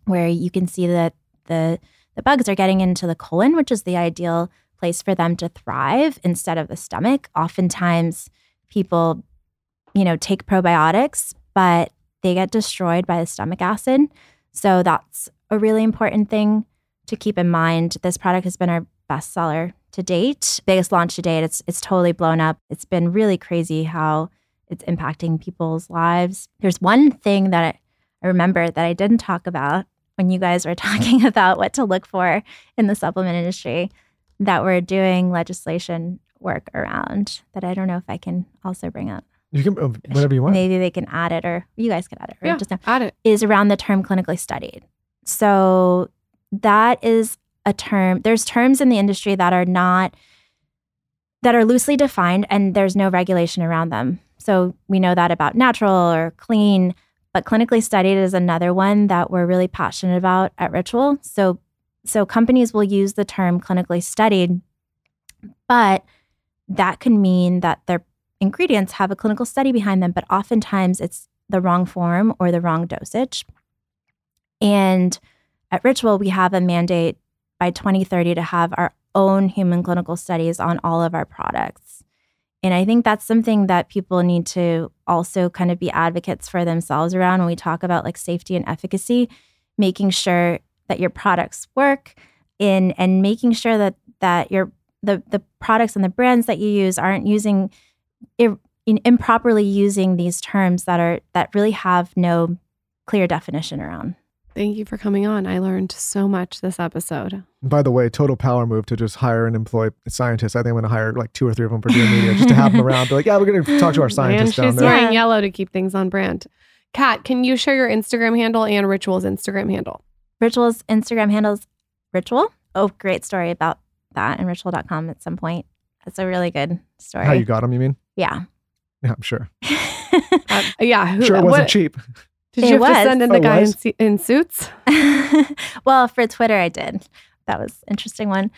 [0.04, 1.14] where you can see that
[1.46, 1.80] the
[2.16, 5.48] the bugs are getting into the colon, which is the ideal place for them to
[5.48, 7.30] thrive instead of the stomach.
[7.34, 8.30] Oftentimes
[8.70, 9.24] people,
[9.94, 11.94] you know, take probiotics, but
[12.24, 14.02] they get destroyed by the stomach acid.
[14.52, 16.66] So that's a really important thing
[17.08, 17.98] to keep in mind.
[18.02, 21.44] This product has been our bestseller to date, biggest launch to date.
[21.44, 22.58] It's it's totally blown up.
[22.70, 24.30] It's been really crazy how
[24.68, 26.48] it's impacting people's lives.
[26.60, 27.76] There's one thing that
[28.24, 31.86] I remember that I didn't talk about when you guys were talking about what to
[31.86, 32.42] look for
[32.78, 33.92] in the supplement industry
[34.40, 39.10] that we're doing legislation work around that I don't know if I can also bring
[39.10, 39.26] up.
[39.54, 40.54] You can oh, whatever you want.
[40.54, 42.38] Maybe they can add it or you guys can add it.
[42.42, 43.16] Yeah, just now, add it.
[43.24, 44.84] is around the term clinically studied.
[45.26, 46.10] So
[46.52, 48.22] that is a term.
[48.22, 50.16] There's terms in the industry that are not
[51.44, 54.20] that are loosely defined and there's no regulation around them.
[54.40, 56.96] So we know that about natural or clean,
[57.32, 61.20] but clinically studied is another one that we're really passionate about at Ritual.
[61.22, 61.60] So
[62.06, 64.62] so companies will use the term clinically studied,
[65.68, 66.04] but
[66.68, 68.04] that can mean that their
[68.44, 72.60] ingredients have a clinical study behind them, but oftentimes it's the wrong form or the
[72.62, 73.46] wrong dosage.
[74.62, 75.18] And
[75.72, 77.18] at Ritual, we have a mandate
[77.58, 82.04] by 2030 to have our own human clinical studies on all of our products.
[82.62, 86.66] And I think that's something that people need to also kind of be advocates for
[86.66, 89.30] themselves around when we talk about like safety and efficacy,
[89.78, 92.14] making sure that your products work
[92.60, 94.72] in and making sure that that your
[95.02, 97.70] the the products and the brands that you use aren't using
[98.38, 102.58] in, improperly using these terms that are that really have no
[103.08, 104.16] clear definition around.
[104.56, 105.48] Thank you for coming on.
[105.48, 107.44] I learned so much this episode.
[107.64, 110.56] By the way, total power move to just hire and employ scientists.
[110.56, 112.36] I think I'm going to hire like two or three of them for Dear Media
[112.36, 113.10] just to have them around.
[113.10, 114.90] Be like, yeah, we're going to talk to our scientists and down she's there.
[114.90, 116.46] wearing yellow to keep things on brand.
[116.94, 120.04] Kat, can you share your Instagram handle and Ritual's Instagram handle?
[120.40, 121.66] Ritual's Instagram handles
[122.14, 122.54] Ritual.
[122.76, 123.80] Oh, great story about
[124.14, 125.66] that and ritual.com at some point.
[126.06, 127.26] That's a really good story.
[127.26, 127.96] How you got them, you mean?
[128.16, 128.44] Yeah.
[129.02, 129.50] Yeah, I'm sure.
[130.50, 131.16] Uh, yeah.
[131.16, 131.98] Who, sure, it wasn't what- cheap.
[132.54, 132.90] Did you have was.
[132.90, 134.70] to send in Oh, the it guy in, in suits?
[135.86, 137.08] well, for Twitter, I did.
[137.48, 138.52] That was an interesting one.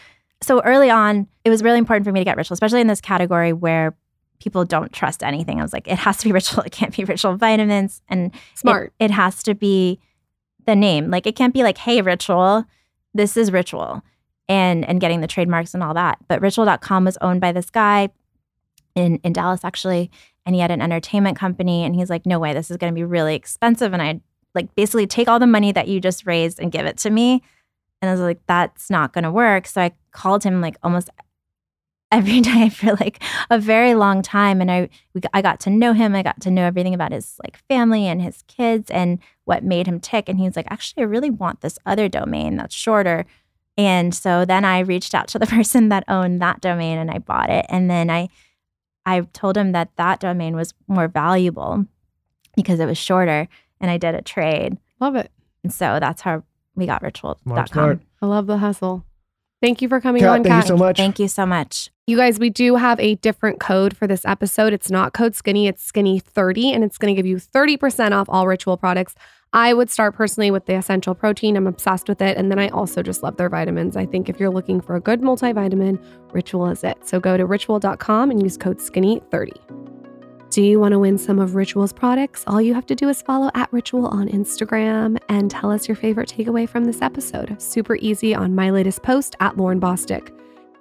[0.43, 2.99] So early on, it was really important for me to get ritual, especially in this
[2.99, 3.95] category where
[4.39, 5.59] people don't trust anything.
[5.59, 6.63] I was like, it has to be ritual.
[6.63, 8.01] It can't be ritual vitamins.
[8.09, 8.91] And it- Smart.
[8.99, 9.99] It, has to be
[10.65, 11.09] the name.
[11.09, 12.65] Like it can't be like, hey, ritual,
[13.13, 14.01] this is ritual.
[14.49, 16.17] And and getting the trademarks and all that.
[16.27, 18.09] But ritual.com was owned by this guy
[18.95, 20.09] in, in Dallas actually.
[20.45, 21.83] And he had an entertainment company.
[21.83, 23.93] And he's like, no way, this is gonna be really expensive.
[23.93, 24.21] And I
[24.53, 27.43] like basically take all the money that you just raised and give it to me.
[28.01, 29.67] And I was like, that's not gonna work.
[29.67, 31.09] So I called him like almost
[32.11, 35.91] every day for like a very long time and I we, I got to know
[35.91, 39.63] him I got to know everything about his like family and his kids and what
[39.63, 43.25] made him tick and he's like actually I really want this other domain that's shorter
[43.75, 47.17] and so then I reached out to the person that owned that domain and I
[47.17, 48.29] bought it and then I
[49.05, 51.85] I told him that that domain was more valuable
[52.55, 53.47] because it was shorter
[53.79, 55.31] and I did a trade Love it.
[55.63, 56.43] and so that's how
[56.75, 58.01] we got ritual.com.
[58.21, 59.05] I love the hustle.
[59.61, 60.97] Thank you for coming Kat, on, thank you so much.
[60.97, 64.73] thank you so much You guys, we do have a different code for this episode.
[64.73, 68.27] It's not code skinny, it's skinny 30, and it's going to give you 30% off
[68.29, 69.15] all ritual products.
[69.55, 71.55] I would start personally with the essential protein.
[71.55, 72.35] I'm obsessed with it.
[72.35, 73.95] And then I also just love their vitamins.
[73.95, 76.03] I think if you're looking for a good multivitamin,
[76.33, 77.07] Ritual is it.
[77.07, 79.53] So go to ritual.com and use code skinny30.
[80.49, 82.43] Do you want to win some of Ritual's products?
[82.47, 85.95] All you have to do is follow at Ritual on Instagram and tell us your
[85.95, 87.61] favorite takeaway from this episode.
[87.61, 90.37] Super easy on my latest post at Lauryn Bosstick.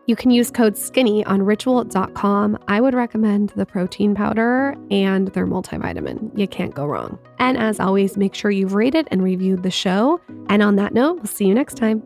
[0.06, 2.58] You can use code SKINNY on ritual.com.
[2.68, 6.36] I would recommend the protein powder and their multivitamin.
[6.38, 7.18] You can't go wrong.
[7.38, 10.20] And as always, make sure you've rated and reviewed the show.
[10.48, 12.02] And on that note, we'll see you next time.